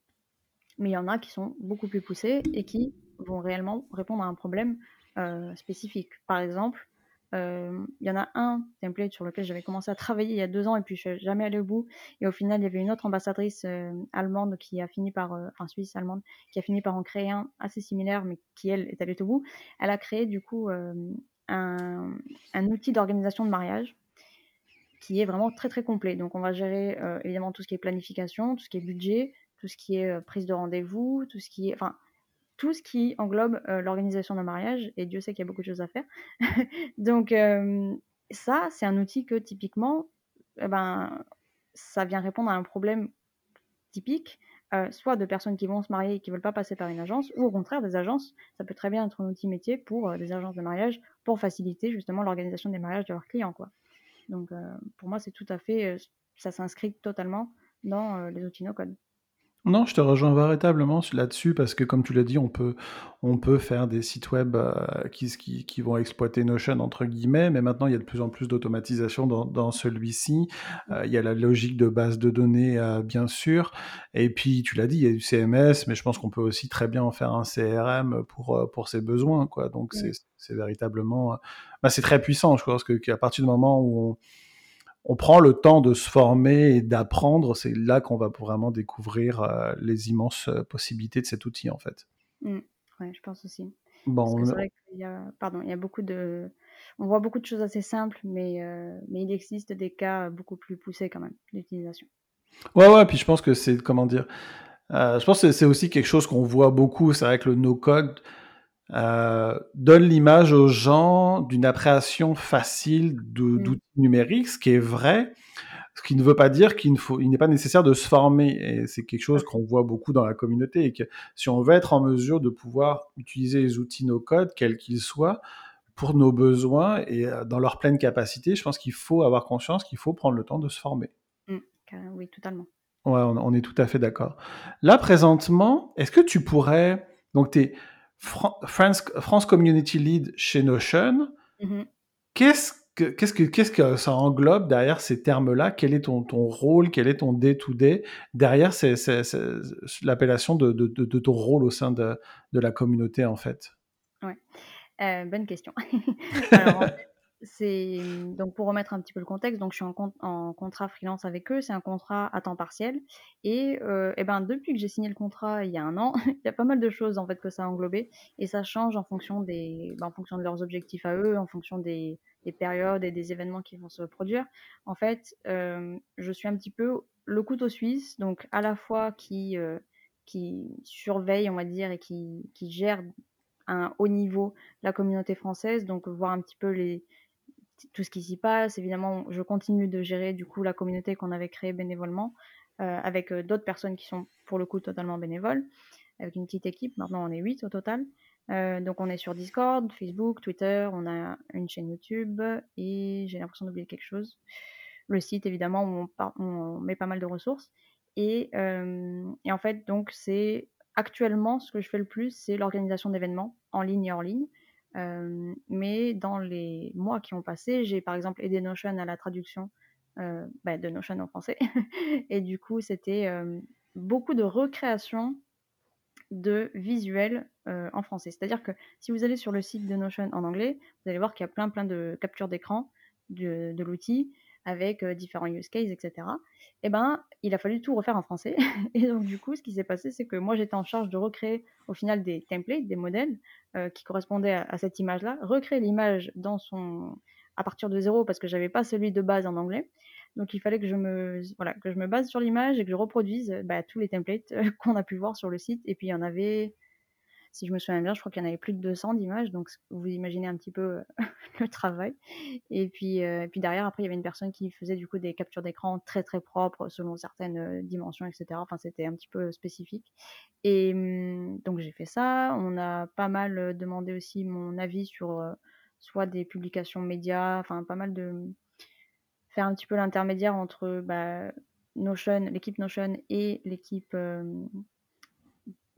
Mais 0.77 0.89
il 0.89 0.93
y 0.93 0.97
en 0.97 1.07
a 1.07 1.17
qui 1.17 1.31
sont 1.31 1.55
beaucoup 1.59 1.87
plus 1.87 2.01
poussés 2.01 2.43
et 2.53 2.63
qui 2.63 2.93
vont 3.17 3.39
réellement 3.39 3.87
répondre 3.91 4.23
à 4.23 4.27
un 4.27 4.35
problème 4.35 4.77
euh, 5.17 5.55
spécifique. 5.55 6.11
Par 6.27 6.39
exemple, 6.39 6.87
euh, 7.33 7.83
il 8.01 8.07
y 8.07 8.11
en 8.11 8.15
a 8.15 8.29
un 8.35 8.63
template 8.81 9.11
sur 9.11 9.25
lequel 9.25 9.45
j'avais 9.45 9.63
commencé 9.63 9.89
à 9.89 9.95
travailler 9.95 10.29
il 10.29 10.37
y 10.37 10.41
a 10.41 10.47
deux 10.47 10.67
ans 10.67 10.75
et 10.75 10.83
puis 10.83 10.95
je 10.95 11.01
suis 11.01 11.19
jamais 11.19 11.45
allée 11.45 11.59
au 11.59 11.63
bout. 11.63 11.87
Et 12.21 12.27
au 12.27 12.31
final, 12.31 12.61
il 12.61 12.63
y 12.63 12.67
avait 12.67 12.79
une 12.79 12.91
autre 12.91 13.07
ambassadrice 13.07 13.65
euh, 13.65 13.91
allemande 14.13 14.57
qui 14.59 14.79
a 14.79 14.87
fini 14.87 15.11
par, 15.11 15.31
enfin 15.31 15.67
suisse 15.67 15.95
allemande, 15.95 16.21
qui 16.51 16.59
a 16.59 16.61
fini 16.61 16.83
par 16.83 16.95
en 16.95 17.01
créer 17.01 17.31
un 17.31 17.49
assez 17.57 17.81
similaire, 17.81 18.25
mais 18.25 18.37
qui 18.53 18.69
elle 18.69 18.87
est 18.89 19.01
allée 19.01 19.19
au 19.23 19.25
bout. 19.25 19.43
Elle 19.79 19.89
a 19.89 19.97
créé 19.97 20.27
du 20.27 20.39
coup 20.39 20.69
un, 21.53 22.67
outil 22.67 22.91
d'organisation 22.91 23.45
de 23.45 23.49
mariage 23.49 23.95
qui 25.01 25.19
est 25.19 25.25
vraiment 25.25 25.51
très 25.51 25.69
très 25.69 25.83
complet. 25.83 26.15
Donc 26.15 26.35
on 26.35 26.39
va 26.39 26.53
gérer 26.53 26.97
euh, 26.99 27.19
évidemment 27.23 27.51
tout 27.51 27.61
ce 27.61 27.67
qui 27.67 27.75
est 27.75 27.79
planification, 27.79 28.55
tout 28.55 28.63
ce 28.63 28.69
qui 28.69 28.77
est 28.77 28.81
budget, 28.81 29.33
tout 29.57 29.67
ce 29.67 29.77
qui 29.77 29.97
est 29.97 30.09
euh, 30.09 30.21
prise 30.21 30.45
de 30.45 30.53
rendez-vous, 30.53 31.25
tout 31.29 31.39
ce 31.39 31.49
qui 31.49 31.69
est, 31.69 31.73
enfin 31.73 31.95
tout 32.55 32.73
ce 32.73 32.81
qui 32.81 33.15
englobe 33.17 33.61
euh, 33.67 33.81
l'organisation 33.81 34.35
d'un 34.35 34.43
mariage. 34.43 34.91
Et 34.95 35.05
Dieu 35.05 35.19
sait 35.19 35.33
qu'il 35.33 35.43
y 35.43 35.47
a 35.47 35.47
beaucoup 35.47 35.61
de 35.61 35.67
choses 35.67 35.81
à 35.81 35.87
faire. 35.87 36.05
Donc 36.97 37.33
ça, 38.31 38.67
c'est 38.71 38.85
un 38.85 38.97
outil 38.97 39.25
que 39.25 39.35
typiquement, 39.35 40.07
eh 40.61 40.67
ben, 40.67 41.23
ça 41.73 42.05
vient 42.05 42.21
répondre 42.21 42.49
à 42.49 42.53
un 42.53 42.63
problème 42.63 43.09
typique. 43.91 44.39
Soit 44.91 45.15
de 45.15 45.25
personnes 45.25 45.57
qui 45.57 45.67
vont 45.67 45.81
se 45.81 45.91
marier 45.91 46.15
et 46.15 46.19
qui 46.19 46.31
veulent 46.31 46.41
pas 46.41 46.51
passer 46.51 46.75
par 46.75 46.89
une 46.89 46.99
agence, 46.99 47.31
ou 47.35 47.43
au 47.43 47.51
contraire 47.51 47.81
des 47.81 47.95
agences. 47.95 48.35
Ça 48.57 48.63
peut 48.63 48.73
très 48.73 48.89
bien 48.89 49.05
être 49.05 49.21
un 49.21 49.29
outil 49.29 49.47
métier 49.47 49.77
pour 49.77 50.17
des 50.17 50.31
agences 50.31 50.55
de 50.55 50.61
mariage 50.61 50.99
pour 51.23 51.39
faciliter 51.39 51.91
justement 51.91 52.23
l'organisation 52.23 52.69
des 52.69 52.79
mariages 52.79 53.05
de 53.05 53.13
leurs 53.13 53.27
clients, 53.27 53.53
quoi. 53.53 53.69
Donc, 54.29 54.51
euh, 54.51 54.77
pour 54.97 55.09
moi, 55.09 55.19
c'est 55.19 55.31
tout 55.31 55.45
à 55.49 55.57
fait, 55.57 55.85
euh, 55.85 55.97
ça 56.37 56.51
s'inscrit 56.51 56.93
totalement 56.93 57.53
dans 57.83 58.17
euh, 58.17 58.31
les 58.31 58.45
outils 58.45 58.63
no-code. 58.63 58.95
Non, 59.65 59.85
je 59.85 59.93
te 59.93 60.01
rejoins 60.01 60.33
véritablement 60.33 61.01
là-dessus 61.13 61.53
parce 61.53 61.73
que, 61.73 61.85
comme 61.85 62.03
tu 62.03 62.11
l'as 62.11 62.23
dit, 62.23 62.37
on 62.37 62.49
peut, 62.49 62.75
on 63.21 63.37
peut 63.37 63.57
faire 63.57 63.87
des 63.87 64.01
sites 64.01 64.31
web 64.31 64.57
qui, 65.11 65.27
qui, 65.37 65.65
qui, 65.65 65.81
vont 65.81 65.95
exploiter 65.95 66.43
Notion 66.43 66.79
entre 66.81 67.05
guillemets, 67.05 67.49
mais 67.49 67.61
maintenant 67.61 67.87
il 67.87 67.93
y 67.93 67.95
a 67.95 67.97
de 67.97 68.03
plus 68.03 68.19
en 68.19 68.27
plus 68.27 68.49
d'automatisation 68.49 69.25
dans, 69.25 69.45
dans 69.45 69.71
celui-ci. 69.71 70.49
il 71.05 71.09
y 71.09 71.17
a 71.17 71.21
la 71.21 71.33
logique 71.33 71.77
de 71.77 71.87
base 71.87 72.19
de 72.19 72.29
données, 72.29 72.77
bien 73.05 73.27
sûr, 73.27 73.71
et 74.13 74.29
puis 74.29 74.63
tu 74.63 74.75
l'as 74.75 74.87
dit, 74.87 74.97
il 74.97 75.03
y 75.03 75.07
a 75.07 75.13
du 75.13 75.21
CMS, 75.21 75.87
mais 75.87 75.95
je 75.95 76.03
pense 76.03 76.17
qu'on 76.17 76.29
peut 76.29 76.41
aussi 76.41 76.67
très 76.67 76.89
bien 76.89 77.03
en 77.03 77.11
faire 77.11 77.31
un 77.31 77.43
CRM 77.43 78.25
pour, 78.25 78.69
pour 78.73 78.89
ses 78.89 78.99
besoins, 78.99 79.47
quoi. 79.47 79.69
Donc 79.69 79.93
c'est 79.93 80.55
véritablement 80.55 81.39
bah, 81.83 81.89
c'est 81.89 82.01
très 82.01 82.21
puissant. 82.21 82.57
Je 82.57 82.63
pense 82.63 82.83
qu'à 82.83 83.17
partir 83.17 83.43
du 83.43 83.49
moment 83.49 83.79
où 83.79 84.11
on, 84.11 84.17
prend 85.17 85.39
le 85.39 85.53
temps 85.53 85.81
de 85.81 85.93
se 85.93 86.09
former 86.09 86.75
et 86.75 86.81
d'apprendre, 86.81 87.55
c'est 87.55 87.75
là 87.75 88.01
qu'on 88.01 88.17
va 88.17 88.29
vraiment 88.39 88.71
découvrir 88.71 89.41
euh, 89.41 89.73
les 89.81 90.09
immenses 90.09 90.47
euh, 90.47 90.63
possibilités 90.63 91.21
de 91.21 91.25
cet 91.25 91.45
outil, 91.45 91.69
en 91.69 91.77
fait. 91.77 92.07
Mmh. 92.41 92.59
Oui, 92.99 93.13
je 93.13 93.21
pense 93.21 93.43
aussi. 93.43 93.73
Bon, 94.05 94.45
c'est 94.45 94.51
vrai 94.51 94.71
qu'il 94.87 94.99
y 94.99 95.03
a, 95.03 95.25
pardon, 95.39 95.61
il 95.61 95.69
y 95.69 95.73
a 95.73 95.77
beaucoup 95.77 96.01
de, 96.01 96.49
on 96.99 97.05
voit 97.05 97.19
beaucoup 97.19 97.39
de 97.39 97.45
choses 97.45 97.61
assez 97.61 97.81
simples, 97.81 98.19
mais, 98.23 98.63
euh, 98.63 98.97
mais 99.09 99.23
il 99.23 99.31
existe 99.31 99.71
des 99.73 99.91
cas 99.91 100.29
beaucoup 100.29 100.55
plus 100.55 100.77
poussés 100.77 101.09
quand 101.09 101.19
même 101.19 101.35
d'utilisation. 101.53 102.07
Ouais, 102.75 102.87
ouais, 102.87 103.05
puis 103.05 103.17
je 103.17 103.25
pense 103.25 103.41
que 103.41 103.53
c'est, 103.53 103.77
comment 103.81 104.05
dire, 104.05 104.27
je 104.89 105.25
pense 105.25 105.41
que 105.41 105.51
c'est 105.51 105.65
aussi 105.65 105.89
quelque 105.89 106.05
chose 106.05 106.27
qu'on 106.27 106.43
voit 106.43 106.69
beaucoup. 106.69 107.13
C'est 107.13 107.25
vrai 107.25 107.39
que 107.39 107.49
le 107.49 107.55
no-code, 107.55 108.21
euh, 108.91 109.57
donne 109.75 110.03
l'image 110.03 110.51
aux 110.51 110.67
gens 110.67 111.41
d'une 111.41 111.65
appréhension 111.65 112.35
facile 112.35 113.15
mmh. 113.15 113.63
d'outils 113.63 113.81
numériques, 113.95 114.47
ce 114.49 114.59
qui 114.59 114.71
est 114.71 114.79
vrai, 114.79 115.33
ce 115.95 116.01
qui 116.01 116.15
ne 116.15 116.23
veut 116.23 116.35
pas 116.35 116.49
dire 116.49 116.75
qu'il 116.75 116.93
n'est 117.19 117.37
pas 117.37 117.47
nécessaire 117.47 117.83
de 117.83 117.93
se 117.93 118.07
former. 118.07 118.49
Et 118.49 118.87
c'est 118.87 119.03
quelque 119.03 119.21
chose 119.21 119.43
qu'on 119.43 119.63
voit 119.63 119.83
beaucoup 119.83 120.11
dans 120.11 120.25
la 120.25 120.33
communauté. 120.33 120.85
Et 120.85 120.93
que 120.93 121.03
si 121.35 121.49
on 121.49 121.61
veut 121.61 121.73
être 121.73 121.93
en 121.93 122.01
mesure 122.01 122.39
de 122.39 122.49
pouvoir 122.49 123.11
utiliser 123.15 123.61
les 123.61 123.79
outils 123.79 124.05
no-code, 124.05 124.53
quels 124.55 124.77
qu'ils 124.77 124.99
soient, 124.99 125.41
pour 125.95 126.15
nos 126.15 126.31
besoins 126.31 127.03
et 127.07 127.27
euh, 127.27 127.45
dans 127.45 127.59
leur 127.59 127.77
pleine 127.77 127.99
capacité, 127.99 128.55
je 128.55 128.63
pense 128.63 128.79
qu'il 128.79 128.93
faut 128.93 129.23
avoir 129.23 129.45
conscience 129.45 129.83
qu'il 129.83 129.99
faut 129.99 130.13
prendre 130.13 130.35
le 130.35 130.43
temps 130.43 130.57
de 130.57 130.67
se 130.67 130.79
former. 130.79 131.11
Mmh, 131.47 131.59
oui, 132.15 132.27
totalement. 132.29 132.65
Ouais, 133.05 133.21
on, 133.21 133.37
on 133.37 133.53
est 133.53 133.61
tout 133.61 133.75
à 133.77 133.85
fait 133.85 133.99
d'accord. 133.99 134.37
Là, 134.81 134.97
présentement, 134.97 135.93
est-ce 135.97 136.11
que 136.11 136.21
tu 136.21 136.43
pourrais. 136.43 137.07
Donc, 137.35 137.51
tu 137.51 137.59
es 137.59 137.75
France, 138.23 139.45
Community 139.45 139.99
Lead 139.99 140.33
chez 140.37 140.63
Notion. 140.63 141.29
Mm-hmm. 141.61 141.85
Qu'est-ce 142.33 142.73
que, 142.95 143.05
qu'est-ce, 143.05 143.33
que, 143.33 143.43
qu'est-ce 143.43 143.71
que 143.71 143.97
ça 143.97 144.13
englobe 144.13 144.67
derrière 144.67 145.01
ces 145.01 145.21
termes-là? 145.21 145.71
Quel 145.71 145.93
est 145.93 146.01
ton, 146.01 146.23
ton 146.23 146.47
rôle? 146.47 146.89
Quel 146.89 147.07
est 147.07 147.17
ton 147.17 147.33
day-to-day 147.33 148.03
derrière 148.33 148.73
c'est, 148.73 148.95
l'appellation 150.03 150.55
de, 150.55 150.71
de, 150.71 150.87
de, 150.87 151.19
ton 151.19 151.33
rôle 151.33 151.63
au 151.63 151.69
sein 151.69 151.91
de, 151.91 152.19
de 152.53 152.59
la 152.59 152.71
communauté, 152.71 153.25
en 153.25 153.35
fait? 153.35 153.71
Ouais, 154.23 154.37
euh, 155.01 155.25
bonne 155.25 155.45
question. 155.45 155.73
Alors, 156.51 156.85
c'est 157.43 157.99
donc 158.37 158.53
pour 158.53 158.67
remettre 158.67 158.93
un 158.93 159.01
petit 159.01 159.13
peu 159.13 159.19
le 159.19 159.25
contexte, 159.25 159.59
donc 159.59 159.73
je 159.73 159.77
suis 159.77 159.85
en, 159.85 160.53
contrat 160.53 160.87
freelance 160.87 161.25
avec 161.25 161.51
eux, 161.51 161.61
c'est 161.61 161.73
un 161.73 161.81
contrat 161.81 162.29
à 162.35 162.41
temps 162.41 162.55
partiel 162.55 162.99
et, 163.43 163.79
euh, 163.81 164.13
ben 164.25 164.41
depuis 164.41 164.73
que 164.73 164.79
j'ai 164.79 164.87
signé 164.87 165.09
le 165.09 165.15
contrat 165.15 165.65
il 165.65 165.71
y 165.71 165.77
a 165.77 165.83
un 165.83 165.97
an, 165.97 166.13
il 166.27 166.39
y 166.45 166.47
a 166.47 166.53
pas 166.53 166.63
mal 166.63 166.79
de 166.79 166.89
choses 166.89 167.17
en 167.17 167.27
fait 167.27 167.39
que 167.39 167.49
ça 167.49 167.65
a 167.65 167.67
englobé 167.67 168.09
et 168.39 168.47
ça 168.47 168.63
change 168.63 168.95
en 168.95 169.03
fonction 169.03 169.41
des 169.41 169.93
ben, 169.99 170.07
en 170.07 170.11
fonction 170.11 170.37
de 170.37 170.43
leurs 170.43 170.61
objectifs 170.61 171.05
à 171.05 171.15
eux, 171.15 171.37
en 171.37 171.47
fonction 171.47 171.77
des, 171.77 172.19
périodes 172.59 173.03
et 173.03 173.11
des 173.11 173.31
événements 173.31 173.61
qui 173.61 173.77
vont 173.77 173.87
se 173.87 174.03
produire. 174.03 174.45
En 174.85 174.95
fait, 174.95 175.33
je 175.45 176.31
suis 176.31 176.47
un 176.47 176.57
petit 176.57 176.71
peu 176.71 177.01
le 177.25 177.43
couteau 177.43 177.69
suisse, 177.69 178.19
donc 178.19 178.47
à 178.51 178.61
la 178.61 178.75
fois 178.75 179.11
qui 179.13 179.57
qui 180.25 180.79
surveille, 180.83 181.49
on 181.49 181.55
va 181.55 181.65
dire, 181.65 181.91
et 181.91 181.99
qui, 181.99 182.49
qui 182.53 182.71
gère 182.71 183.01
à 183.67 183.73
un 183.73 183.95
haut 183.97 184.07
niveau 184.07 184.53
la 184.81 184.93
communauté 184.93 185.35
française, 185.35 185.85
donc 185.85 186.07
voir 186.07 186.31
un 186.31 186.41
petit 186.41 186.55
peu 186.55 186.69
les, 186.69 187.03
tout 187.93 188.03
ce 188.03 188.09
qui 188.09 188.21
s'y 188.21 188.37
passe. 188.37 188.77
Évidemment, 188.77 189.25
je 189.29 189.41
continue 189.41 189.87
de 189.87 190.01
gérer 190.01 190.33
du 190.33 190.45
coup 190.45 190.63
la 190.63 190.73
communauté 190.73 191.15
qu'on 191.15 191.31
avait 191.31 191.49
créée 191.49 191.73
bénévolement 191.73 192.33
euh, 192.81 192.99
avec 193.03 193.31
euh, 193.31 193.43
d'autres 193.43 193.63
personnes 193.63 193.95
qui 193.95 194.07
sont 194.07 194.25
pour 194.45 194.57
le 194.57 194.65
coup 194.65 194.79
totalement 194.79 195.17
bénévoles, 195.19 195.63
avec 196.19 196.35
une 196.35 196.45
petite 196.45 196.65
équipe. 196.65 196.97
Maintenant, 196.97 197.23
on 197.23 197.31
est 197.31 197.37
8 197.37 197.63
au 197.63 197.69
total. 197.69 198.03
Euh, 198.49 198.81
donc, 198.81 198.99
on 198.99 199.09
est 199.09 199.17
sur 199.17 199.35
Discord, 199.35 199.91
Facebook, 199.91 200.41
Twitter, 200.41 200.89
on 200.91 201.05
a 201.05 201.37
une 201.53 201.69
chaîne 201.69 201.89
YouTube 201.89 202.41
et 202.77 203.25
j'ai 203.27 203.39
l'impression 203.39 203.65
d'oublier 203.65 203.85
quelque 203.85 204.03
chose. 204.03 204.39
Le 205.07 205.19
site, 205.19 205.45
évidemment, 205.45 205.83
où 205.83 206.09
on, 206.39 206.79
met 206.79 206.95
pas 206.95 207.05
mal 207.05 207.19
de 207.19 207.25
ressources. 207.25 207.71
Et, 208.15 208.51
et 208.53 209.51
en 209.51 209.57
fait, 209.57 209.87
donc, 209.87 210.09
c'est 210.11 210.69
actuellement 210.95 211.59
ce 211.59 211.71
que 211.71 211.81
je 211.81 211.89
fais 211.89 211.97
le 211.97 212.05
plus, 212.05 212.31
c'est 212.31 212.57
l'organisation 212.57 213.09
d'événements 213.09 213.57
en 213.71 213.81
ligne 213.81 214.05
et 214.05 214.11
hors 214.11 214.23
ligne. 214.23 214.47
Mais 214.95 216.13
dans 216.13 216.39
les 216.39 216.91
mois 216.95 217.19
qui 217.19 217.33
ont 217.33 217.41
passé, 217.41 217.83
j'ai 217.85 218.01
par 218.01 218.15
exemple 218.15 218.43
aidé 218.43 218.61
Notion 218.61 218.97
à 218.97 219.05
la 219.05 219.17
traduction 219.17 219.69
bah, 220.17 220.77
de 220.77 220.89
Notion 220.89 221.19
en 221.19 221.27
français. 221.27 221.57
et 222.29 222.41
du 222.41 222.59
coup, 222.59 222.81
c'était 222.81 223.29
beaucoup 223.95 224.33
de 224.33 224.43
recréation 224.43 225.35
de 226.31 226.71
visuels 226.73 227.49
en 227.65 228.03
français. 228.03 228.31
C'est-à-dire 228.31 228.63
que 228.63 228.71
si 228.99 229.11
vous 229.11 229.23
allez 229.23 229.37
sur 229.37 229.51
le 229.51 229.61
site 229.61 229.87
de 229.87 229.95
Notion 229.95 230.29
en 230.33 230.43
anglais, 230.43 230.77
vous 230.79 231.09
allez 231.09 231.19
voir 231.19 231.33
qu'il 231.33 231.43
y 231.43 231.49
a 231.49 231.51
plein 231.51 231.69
plein 231.69 231.85
de 231.85 232.17
captures 232.21 232.47
d'écran 232.47 232.91
de 233.29 233.83
l'outil. 233.83 234.31
Avec 234.65 235.03
différents 235.03 235.47
use 235.47 235.69
cases, 235.69 235.89
etc. 235.89 236.27
Et 236.83 236.89
ben, 236.89 237.23
il 237.41 237.53
a 237.53 237.57
fallu 237.57 237.81
tout 237.81 237.95
refaire 237.95 238.17
en 238.17 238.21
français. 238.21 238.55
Et 238.93 239.07
donc, 239.07 239.25
du 239.25 239.39
coup, 239.39 239.55
ce 239.55 239.61
qui 239.61 239.73
s'est 239.73 239.83
passé, 239.83 240.11
c'est 240.11 240.25
que 240.25 240.35
moi, 240.35 240.55
j'étais 240.55 240.75
en 240.75 240.83
charge 240.83 241.09
de 241.09 241.17
recréer 241.17 241.65
au 241.87 241.93
final 241.93 242.23
des 242.23 242.41
templates, 242.49 242.87
des 242.87 242.95
modèles 242.95 243.37
qui 243.95 244.03
correspondaient 244.03 244.63
à, 244.67 244.77
cette 244.77 244.99
image-là, 244.99 245.37
recréer 245.41 245.79
l'image 245.79 246.31
à 247.55 247.63
partir 247.63 247.89
de 247.89 247.99
zéro 247.99 248.25
parce 248.25 248.39
que 248.39 248.47
j'avais 248.47 248.69
pas 248.69 248.83
celui 248.83 249.11
de 249.11 249.21
base 249.21 249.45
en 249.45 249.55
anglais. 249.55 249.89
Donc 250.35 250.53
il 250.53 250.59
fallait 250.59 250.79
que 250.79 250.87
je 250.87 250.95
me, 250.95 251.41
voilà, 251.57 251.73
que 251.75 251.91
je 251.91 251.97
me 251.97 252.07
base 252.07 252.27
sur 252.27 252.39
l'image 252.39 252.79
et 252.79 252.85
que 252.85 252.91
je 252.91 252.95
reproduise 252.95 253.55
bah, 253.63 253.83
tous 253.83 253.99
les 253.99 254.09
templates 254.09 254.51
qu'on 254.79 254.95
a 254.95 255.03
pu 255.03 255.17
voir 255.17 255.35
sur 255.35 255.49
le 255.49 255.57
site. 255.57 255.81
Et 255.85 255.95
puis 255.95 256.07
il 256.07 256.09
y 256.09 256.13
en 256.13 256.21
avait, 256.21 256.73
si 257.53 257.67
je 257.67 257.71
me 257.71 257.79
souviens 257.79 258.01
bien, 258.01 258.13
je 258.13 258.19
crois 258.19 258.31
qu'il 258.31 258.41
y 258.41 258.45
en 258.45 258.47
avait 258.49 258.57
plus 258.57 258.73
de 258.73 258.79
200 258.79 259.13
d'images. 259.13 259.51
Donc 259.51 259.69
vous 259.91 260.07
imaginez 260.07 260.47
un 260.47 260.57
petit 260.57 260.71
peu 260.71 261.01
le 261.59 261.67
travail. 261.69 262.15
Et 262.69 262.89
puis, 262.89 263.23
euh, 263.23 263.47
puis 263.47 263.61
derrière, 263.61 263.85
après, 263.85 264.03
il 264.03 264.05
y 264.05 264.09
avait 264.09 264.15
une 264.15 264.23
personne 264.23 264.51
qui 264.51 264.71
faisait 264.71 264.95
du 264.95 265.07
coup 265.07 265.19
des 265.19 265.33
captures 265.33 265.61
d'écran 265.61 265.99
très 265.99 266.23
très 266.23 266.41
propres 266.41 266.89
selon 266.89 267.15
certaines 267.15 267.57
euh, 267.57 267.81
dimensions, 267.83 268.25
etc. 268.25 268.45
Enfin, 268.55 268.77
c'était 268.77 269.05
un 269.05 269.13
petit 269.13 269.29
peu 269.29 269.51
spécifique. 269.51 270.11
Et 270.63 270.93
mmh, 270.93 271.59
donc 271.63 271.79
j'ai 271.79 271.91
fait 271.91 272.05
ça. 272.05 272.57
On 272.59 272.77
a 272.77 273.07
pas 273.15 273.29
mal 273.29 273.57
euh, 273.57 273.73
demandé 273.73 274.13
aussi 274.13 274.43
mon 274.43 274.77
avis 274.77 275.05
sur 275.05 275.41
soit 275.99 276.25
des 276.25 276.43
publications 276.43 277.01
médias, 277.01 277.59
enfin 277.59 277.83
pas 277.83 277.95
mal 277.95 278.13
de 278.13 278.53
faire 279.49 279.67
un 279.67 279.75
petit 279.75 279.87
peu 279.87 279.95
l'intermédiaire 279.95 280.55
entre 280.55 281.01
bah, 281.01 281.51
Notion, 281.95 282.39
l'équipe 282.51 282.79
Notion 282.79 283.17
et 283.29 283.61
l'équipe 283.65 284.13
euh, 284.15 284.65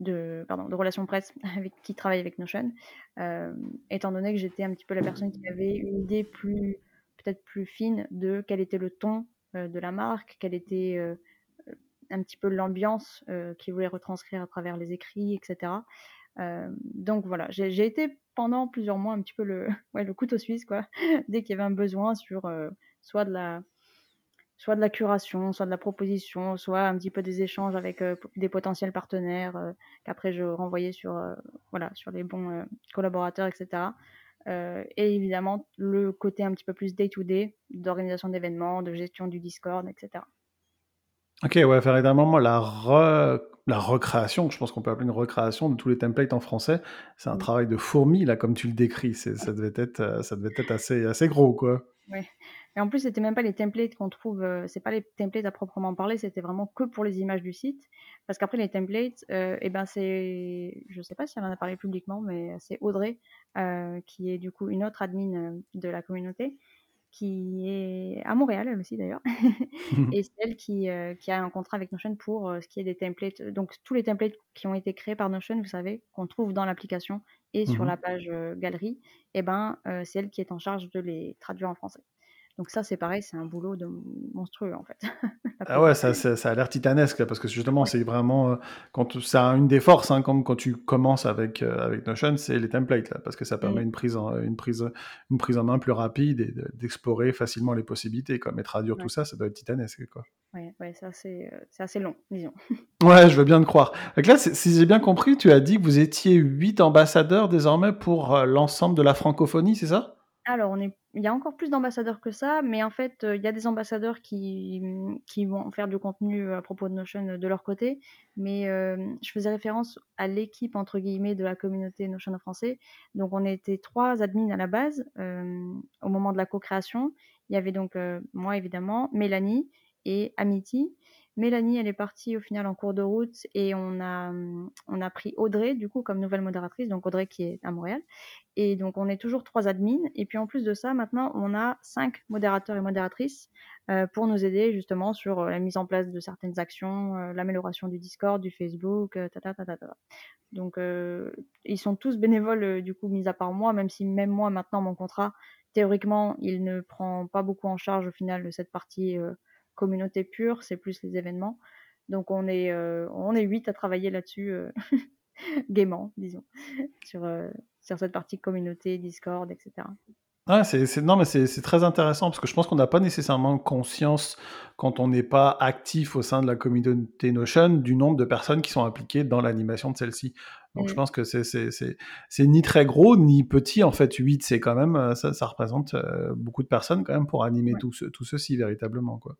de, 0.00 0.44
pardon, 0.48 0.68
de 0.68 0.74
relations 0.74 1.06
presse 1.06 1.32
avec, 1.56 1.72
qui 1.82 1.94
travaille 1.94 2.20
avec 2.20 2.38
Notion, 2.38 2.72
euh, 3.18 3.54
étant 3.90 4.12
donné 4.12 4.32
que 4.32 4.38
j'étais 4.38 4.64
un 4.64 4.72
petit 4.72 4.84
peu 4.84 4.94
la 4.94 5.02
personne 5.02 5.32
qui 5.32 5.46
avait 5.48 5.76
une 5.76 6.00
idée 6.00 6.24
plus 6.24 6.76
peut-être 7.16 7.42
plus 7.44 7.66
fine 7.66 8.06
de 8.10 8.44
quel 8.46 8.60
était 8.60 8.78
le 8.78 8.90
ton 8.90 9.26
euh, 9.54 9.68
de 9.68 9.78
la 9.78 9.92
marque, 9.92 10.36
quelle 10.38 10.54
était 10.54 10.98
un 12.10 12.22
petit 12.22 12.36
peu 12.36 12.48
l'ambiance 12.48 13.24
qu'il 13.58 13.74
voulait 13.74 13.88
retranscrire 13.88 14.42
à 14.42 14.46
travers 14.46 14.76
les 14.76 14.92
écrits, 14.92 15.34
etc. 15.34 15.72
donc 16.94 17.26
voilà, 17.26 17.46
j'ai 17.50 17.84
été 17.84 18.18
pendant 18.36 18.68
plusieurs 18.68 18.98
mois 18.98 19.14
un 19.14 19.22
petit 19.22 19.34
peu 19.34 19.42
le, 19.42 19.66
ouais, 19.94 20.04
le 20.04 20.14
couteau 20.14 20.38
suisse, 20.38 20.64
quoi, 20.64 20.86
dès 21.28 21.42
qu'il 21.42 21.50
y 21.50 21.54
avait 21.54 21.66
un 21.66 21.74
besoin 21.74 22.14
sur 22.14 22.48
soit 23.00 23.24
de 23.24 23.32
la 23.32 23.62
soit 24.56 24.76
de 24.76 24.80
la 24.80 24.88
curation, 24.88 25.52
soit 25.52 25.66
de 25.66 25.70
la 25.70 25.78
proposition, 25.78 26.56
soit 26.56 26.82
un 26.82 26.96
petit 26.96 27.10
peu 27.10 27.22
des 27.22 27.42
échanges 27.42 27.76
avec 27.76 28.02
euh, 28.02 28.16
des 28.36 28.48
potentiels 28.48 28.92
partenaires 28.92 29.56
euh, 29.56 29.72
qu'après 30.04 30.32
je 30.32 30.42
renvoyais 30.44 30.92
sur, 30.92 31.16
euh, 31.16 31.34
voilà, 31.70 31.90
sur 31.94 32.10
les 32.10 32.22
bons 32.22 32.64
collaborateurs, 32.94 33.46
etc. 33.46 33.82
et 34.48 35.14
évidemment, 35.16 35.66
le 35.76 36.12
côté 36.12 36.44
un 36.44 36.52
petit 36.52 36.64
peu 36.64 36.72
plus 36.72 36.94
day-to-day 36.94 37.56
d'organisation 37.70 38.28
d'événements, 38.28 38.82
de 38.82 38.94
gestion 38.94 39.26
du 39.26 39.40
Discord, 39.40 39.88
etc. 39.88 40.24
Ok, 41.42 41.56
ouais, 41.56 41.80
faire 41.82 41.94
évidemment 41.94 42.38
la, 42.38 42.62
la 43.66 43.78
recréation, 43.78 44.48
je 44.48 44.56
pense 44.56 44.70
qu'on 44.70 44.82
peut 44.82 44.92
appeler 44.92 45.06
une 45.06 45.10
recréation 45.10 45.68
de 45.68 45.74
tous 45.74 45.88
les 45.88 45.98
templates 45.98 46.32
en 46.32 46.40
français, 46.40 46.80
c'est 47.16 47.28
un 47.28 47.36
travail 47.36 47.66
de 47.66 47.76
fourmi, 47.76 48.24
là, 48.24 48.36
comme 48.36 48.54
tu 48.54 48.68
le 48.68 48.72
décris. 48.72 49.14
Ça 49.14 49.52
devait 49.52 49.72
être, 49.74 50.24
ça 50.24 50.36
devait 50.36 50.54
être 50.56 50.70
assez, 50.70 51.04
assez 51.04 51.26
gros, 51.28 51.52
quoi. 51.52 51.82
Et 52.76 52.80
en 52.80 52.88
plus, 52.88 53.00
c'était 53.00 53.22
même 53.22 53.34
pas 53.34 53.42
les 53.42 53.54
templates 53.54 53.94
qu'on 53.94 54.10
trouve, 54.10 54.42
euh, 54.42 54.66
c'est 54.68 54.80
pas 54.80 54.90
les 54.90 55.02
templates 55.02 55.46
à 55.46 55.50
proprement 55.50 55.94
parler, 55.94 56.18
c'était 56.18 56.42
vraiment 56.42 56.66
que 56.66 56.84
pour 56.84 57.04
les 57.04 57.20
images 57.20 57.42
du 57.42 57.54
site. 57.54 57.82
Parce 58.26 58.38
qu'après, 58.38 58.58
les 58.58 58.68
templates, 58.68 59.24
euh, 59.30 59.56
eh 59.62 59.70
ben 59.70 59.86
c'est, 59.86 60.84
je 60.90 61.00
sais 61.00 61.14
pas 61.14 61.26
si 61.26 61.38
elle 61.38 61.44
en 61.44 61.50
a 61.50 61.56
parlé 61.56 61.76
publiquement, 61.76 62.20
mais 62.20 62.54
c'est 62.58 62.76
Audrey, 62.82 63.18
euh, 63.56 64.00
qui 64.06 64.30
est 64.30 64.36
du 64.38 64.52
coup 64.52 64.68
une 64.68 64.84
autre 64.84 65.00
admin 65.00 65.58
de 65.74 65.88
la 65.88 66.02
communauté, 66.02 66.58
qui 67.12 67.66
est 67.66 68.22
à 68.26 68.34
Montréal, 68.34 68.68
elle 68.68 68.78
aussi 68.78 68.98
d'ailleurs, 68.98 69.22
et 70.12 70.22
c'est 70.22 70.32
elle 70.38 70.56
qui, 70.56 70.88
qui, 71.20 71.30
a 71.30 71.42
un 71.42 71.50
contrat 71.50 71.78
avec 71.78 71.92
Notion 71.92 72.14
pour 72.14 72.54
ce 72.60 72.68
qui 72.68 72.80
est 72.80 72.84
des 72.84 72.96
templates. 72.96 73.40
Donc, 73.40 73.72
tous 73.84 73.94
les 73.94 74.02
templates 74.02 74.34
qui 74.52 74.66
ont 74.66 74.74
été 74.74 74.92
créés 74.92 75.16
par 75.16 75.30
Notion, 75.30 75.56
vous 75.56 75.64
savez, 75.64 76.02
qu'on 76.12 76.26
trouve 76.26 76.52
dans 76.52 76.66
l'application 76.66 77.22
et 77.54 77.64
sur 77.64 77.84
mmh 77.84 77.86
la 77.86 77.96
page 77.96 78.30
galerie, 78.58 79.00
eh 79.32 79.40
ben, 79.40 79.78
c'est 80.04 80.18
elle 80.18 80.30
qui 80.30 80.42
est 80.42 80.52
en 80.52 80.58
charge 80.58 80.90
de 80.90 81.00
les 81.00 81.36
traduire 81.40 81.70
en 81.70 81.74
français. 81.74 82.02
Donc 82.58 82.70
ça, 82.70 82.82
c'est 82.82 82.96
pareil, 82.96 83.22
c'est 83.22 83.36
un 83.36 83.44
boulot 83.44 83.76
de 83.76 83.86
monstrueux 84.32 84.74
en 84.74 84.82
fait. 84.82 84.96
ah 85.66 85.82
ouais, 85.82 85.94
ça, 85.94 86.14
ça, 86.14 86.50
a 86.50 86.54
l'air 86.54 86.70
titanesque 86.70 87.22
parce 87.26 87.38
que 87.38 87.48
justement, 87.48 87.84
c'est 87.84 88.02
vraiment 88.02 88.52
euh, 88.52 88.56
quand 88.92 89.20
ça 89.20 89.50
a 89.50 89.54
une 89.56 89.68
des 89.68 89.80
forces 89.80 90.10
hein, 90.10 90.22
quand 90.22 90.56
tu 90.56 90.74
commences 90.74 91.26
avec 91.26 91.62
euh, 91.62 91.78
avec 91.78 92.06
Notion, 92.06 92.36
c'est 92.38 92.58
les 92.58 92.70
templates 92.70 93.10
là, 93.10 93.20
parce 93.22 93.36
que 93.36 93.44
ça 93.44 93.58
permet 93.58 93.82
une 93.82 93.92
prise 93.92 94.16
en 94.16 94.38
une 94.38 94.56
prise 94.56 94.90
une 95.30 95.36
prise 95.36 95.58
en 95.58 95.64
main 95.64 95.78
plus 95.78 95.92
rapide 95.92 96.40
et 96.40 96.54
d'explorer 96.72 97.32
facilement 97.32 97.74
les 97.74 97.82
possibilités. 97.82 98.38
Comme 98.38 98.58
et 98.58 98.62
traduire 98.62 98.96
tout 98.96 99.10
ça, 99.10 99.26
ça 99.26 99.36
doit 99.36 99.48
être 99.48 99.54
titanesque 99.54 100.06
quoi. 100.08 100.22
Ouais, 100.54 100.74
ouais 100.80 100.94
c'est 100.98 101.04
assez, 101.04 101.50
euh, 101.52 101.58
assez 101.78 101.98
long, 101.98 102.16
disons. 102.30 102.54
ouais, 103.04 103.28
je 103.28 103.36
veux 103.36 103.44
bien 103.44 103.60
te 103.60 103.66
croire. 103.66 103.92
Donc 104.16 104.24
là, 104.24 104.38
si 104.38 104.74
j'ai 104.74 104.86
bien 104.86 105.00
compris, 105.00 105.36
tu 105.36 105.50
as 105.50 105.60
dit 105.60 105.76
que 105.76 105.82
vous 105.82 105.98
étiez 105.98 106.36
huit 106.36 106.80
ambassadeurs 106.80 107.50
désormais 107.50 107.92
pour 107.92 108.34
l'ensemble 108.46 108.94
de 108.94 109.02
la 109.02 109.12
francophonie, 109.12 109.76
c'est 109.76 109.88
ça? 109.88 110.15
Alors, 110.48 110.76
il 110.78 110.92
y 111.14 111.26
a 111.26 111.34
encore 111.34 111.56
plus 111.56 111.70
d'ambassadeurs 111.70 112.20
que 112.20 112.30
ça, 112.30 112.62
mais 112.62 112.82
en 112.84 112.90
fait, 112.90 113.26
il 113.34 113.42
y 113.42 113.46
a 113.48 113.52
des 113.52 113.66
ambassadeurs 113.66 114.20
qui, 114.22 114.80
qui 115.26 115.44
vont 115.44 115.72
faire 115.72 115.88
du 115.88 115.98
contenu 115.98 116.52
à 116.52 116.62
propos 116.62 116.88
de 116.88 116.94
Notion 116.94 117.36
de 117.38 117.48
leur 117.48 117.64
côté. 117.64 117.98
Mais 118.36 118.64
je 119.22 119.30
faisais 119.32 119.50
référence 119.50 119.98
à 120.18 120.28
l'équipe, 120.28 120.76
entre 120.76 120.98
guillemets, 121.00 121.34
de 121.34 121.42
la 121.44 121.56
communauté 121.56 122.06
Notion 122.08 122.32
en 122.32 122.38
français. 122.38 122.78
Donc, 123.14 123.32
on 123.32 123.44
était 123.44 123.78
trois 123.78 124.22
admins 124.22 124.50
à 124.50 124.56
la 124.56 124.68
base, 124.68 125.04
au 125.18 126.08
moment 126.08 126.32
de 126.32 126.38
la 126.38 126.46
co-création. 126.46 127.12
Il 127.50 127.54
y 127.54 127.56
avait 127.56 127.72
donc 127.72 127.96
moi, 128.32 128.56
évidemment, 128.56 129.10
Mélanie 129.12 129.68
et 130.04 130.32
Amity. 130.36 130.94
Mélanie, 131.36 131.78
elle 131.78 131.86
est 131.86 131.92
partie 131.92 132.36
au 132.36 132.40
final 132.40 132.66
en 132.66 132.74
cours 132.74 132.94
de 132.94 133.02
route 133.02 133.46
et 133.54 133.74
on 133.74 134.00
a, 134.00 134.32
on 134.88 135.00
a 135.00 135.10
pris 135.10 135.34
Audrey, 135.36 135.74
du 135.74 135.88
coup, 135.88 136.02
comme 136.02 136.18
nouvelle 136.18 136.40
modératrice, 136.40 136.88
donc 136.88 137.06
Audrey 137.06 137.26
qui 137.26 137.42
est 137.42 137.60
à 137.62 137.70
Montréal. 137.70 138.00
Et 138.56 138.74
donc, 138.74 138.96
on 138.96 139.06
est 139.08 139.18
toujours 139.20 139.44
trois 139.44 139.68
admins. 139.68 140.00
Et 140.14 140.24
puis, 140.24 140.38
en 140.38 140.46
plus 140.46 140.64
de 140.64 140.72
ça, 140.72 140.94
maintenant, 140.94 141.30
on 141.34 141.54
a 141.54 141.76
cinq 141.82 142.22
modérateurs 142.30 142.76
et 142.76 142.80
modératrices 142.80 143.50
euh, 143.90 144.06
pour 144.06 144.26
nous 144.26 144.46
aider 144.46 144.72
justement 144.72 145.12
sur 145.12 145.40
euh, 145.40 145.50
la 145.50 145.58
mise 145.58 145.76
en 145.76 145.84
place 145.84 146.10
de 146.10 146.20
certaines 146.20 146.58
actions, 146.58 147.16
euh, 147.16 147.32
l'amélioration 147.34 147.88
du 147.88 147.98
Discord, 147.98 148.40
du 148.40 148.50
Facebook, 148.50 149.12
ta, 149.12 149.28
ta, 149.40 149.52
ta, 149.52 149.64
ta, 149.66 149.76
Donc, 150.52 150.78
ils 151.66 151.78
sont 151.78 151.96
tous 151.96 152.16
bénévoles, 152.16 152.80
du 152.80 152.94
coup, 152.94 153.08
mis 153.08 153.28
à 153.28 153.34
part 153.34 153.52
moi, 153.52 153.74
même 153.74 153.90
si 153.90 154.06
même 154.06 154.30
moi, 154.30 154.48
maintenant, 154.48 154.80
mon 154.80 154.94
contrat, 154.94 155.34
théoriquement, 155.74 156.34
il 156.40 156.64
ne 156.64 156.80
prend 156.80 157.26
pas 157.26 157.42
beaucoup 157.42 157.68
en 157.68 157.76
charge 157.76 158.06
au 158.06 158.12
final 158.12 158.42
de 158.42 158.50
cette 158.50 158.72
partie 158.72 159.18
communauté 159.76 160.24
pure, 160.24 160.64
c'est 160.64 160.76
plus 160.76 161.00
les 161.02 161.16
événements. 161.16 161.58
Donc, 162.08 162.30
on 162.30 162.48
est, 162.48 162.74
on 162.74 163.34
est 163.34 163.42
huit 163.42 163.68
à 163.68 163.72
travailler 163.72 164.10
là-dessus 164.10 164.52
gaiement, 165.70 166.12
disons, 166.16 166.44
sur, 167.04 167.28
sur 167.80 167.98
cette 167.98 168.12
partie 168.12 168.38
communauté, 168.38 168.98
Discord, 168.98 169.50
etc. 169.50 169.86
Ah, 170.48 170.62
c'est, 170.62 171.02
non, 171.02 171.16
mais 171.16 171.24
c'est, 171.24 171.60
très 171.60 171.82
intéressant 171.82 172.30
parce 172.30 172.38
que 172.38 172.46
je 172.46 172.54
pense 172.54 172.68
qu'on 172.68 172.76
n'a 172.76 172.86
pas 172.86 173.00
nécessairement 173.00 173.58
conscience 173.58 174.36
quand 174.76 175.00
on 175.00 175.08
n'est 175.08 175.24
pas 175.24 175.56
actif 175.58 176.14
au 176.14 176.22
sein 176.22 176.40
de 176.40 176.46
la 176.46 176.54
communauté 176.54 177.32
Notion 177.32 177.68
du 177.70 177.96
nombre 177.96 178.16
de 178.16 178.24
personnes 178.24 178.62
qui 178.62 178.70
sont 178.70 178.84
impliquées 178.84 179.24
dans 179.24 179.40
l'animation 179.40 179.90
de 179.90 179.96
celle-ci. 179.96 180.34
Donc 180.76 180.86
je 180.86 180.92
mm. 180.92 180.96
pense 180.96 181.10
que 181.10 181.24
c'est, 181.24 181.42
c'est, 181.42 182.46
ni 182.46 182.62
très 182.62 182.86
gros 182.86 183.16
ni 183.16 183.42
petit. 183.42 183.82
En 183.82 183.90
fait, 183.90 184.14
8, 184.14 184.44
c'est 184.44 184.60
quand 184.60 184.76
même, 184.76 184.94
euh, 184.94 185.16
ça, 185.16 185.32
ça 185.32 185.46
représente 185.46 185.94
euh, 185.94 186.32
beaucoup 186.36 186.62
de 186.62 186.68
personnes 186.68 187.02
quand 187.02 187.14
même 187.14 187.26
pour 187.26 187.42
animer 187.42 187.72
tout, 187.80 187.90
tout 188.12 188.24
ceci 188.24 188.56
véritablement. 188.56 189.18
Quoi. 189.18 189.36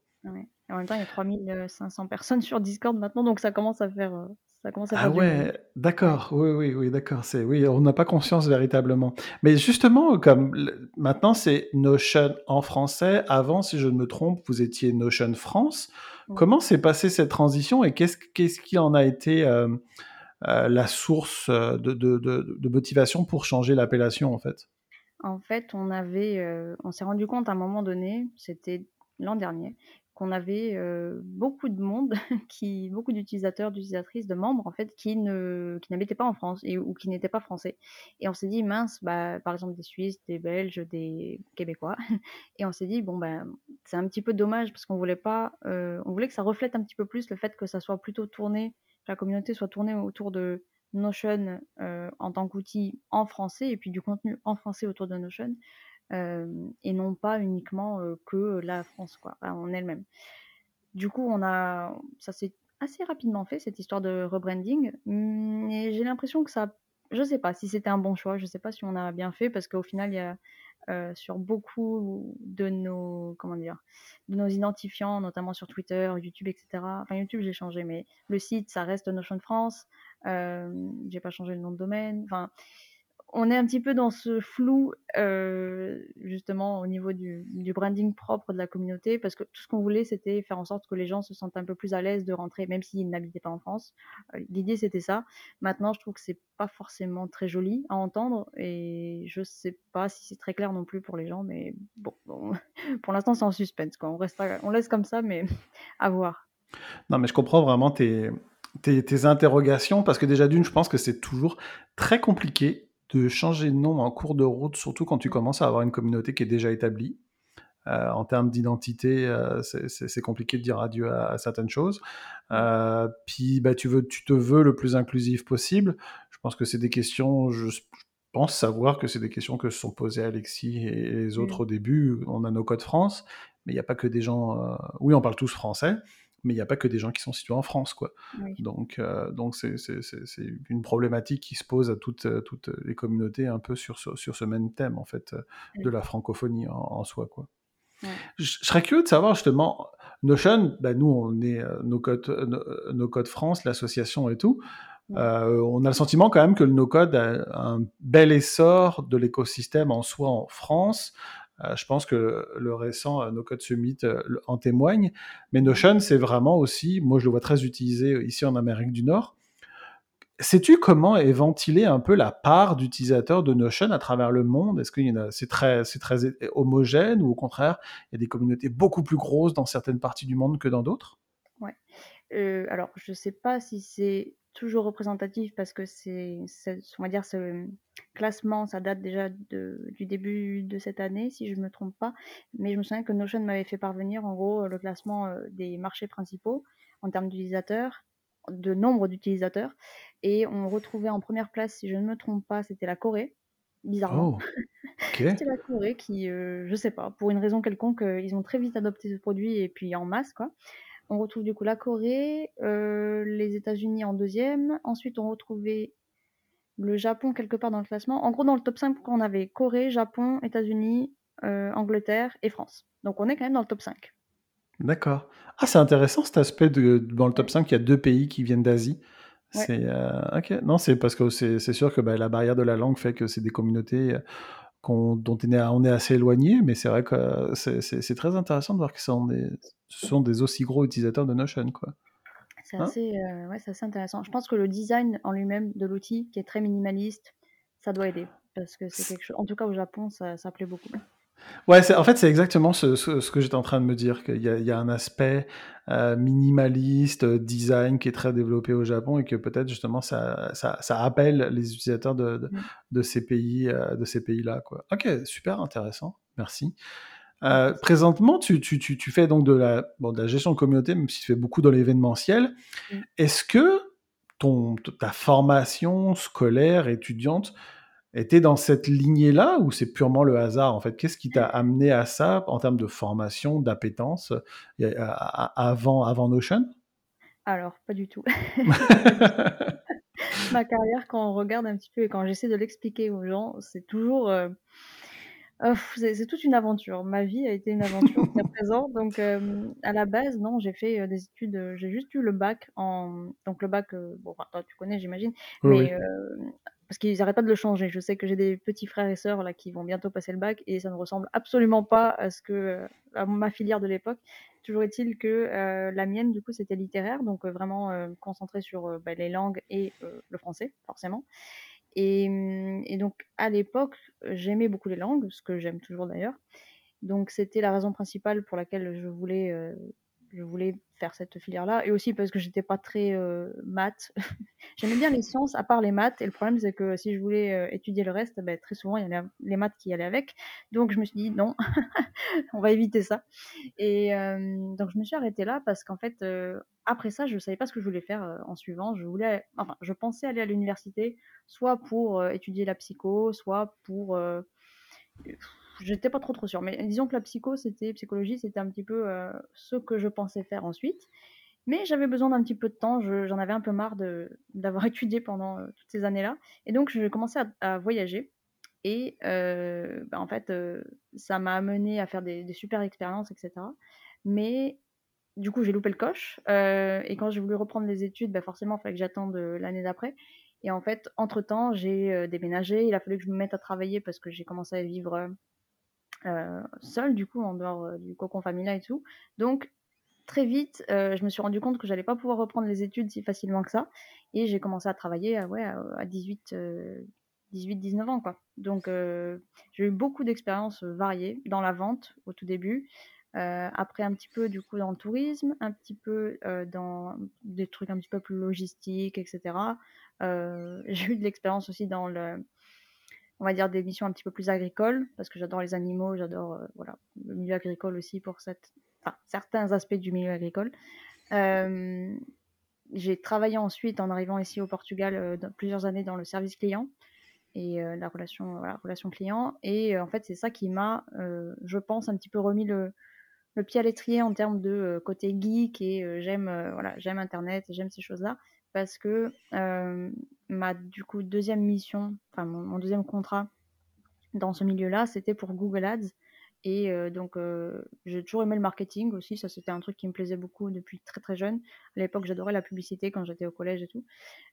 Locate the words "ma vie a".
297.05-297.53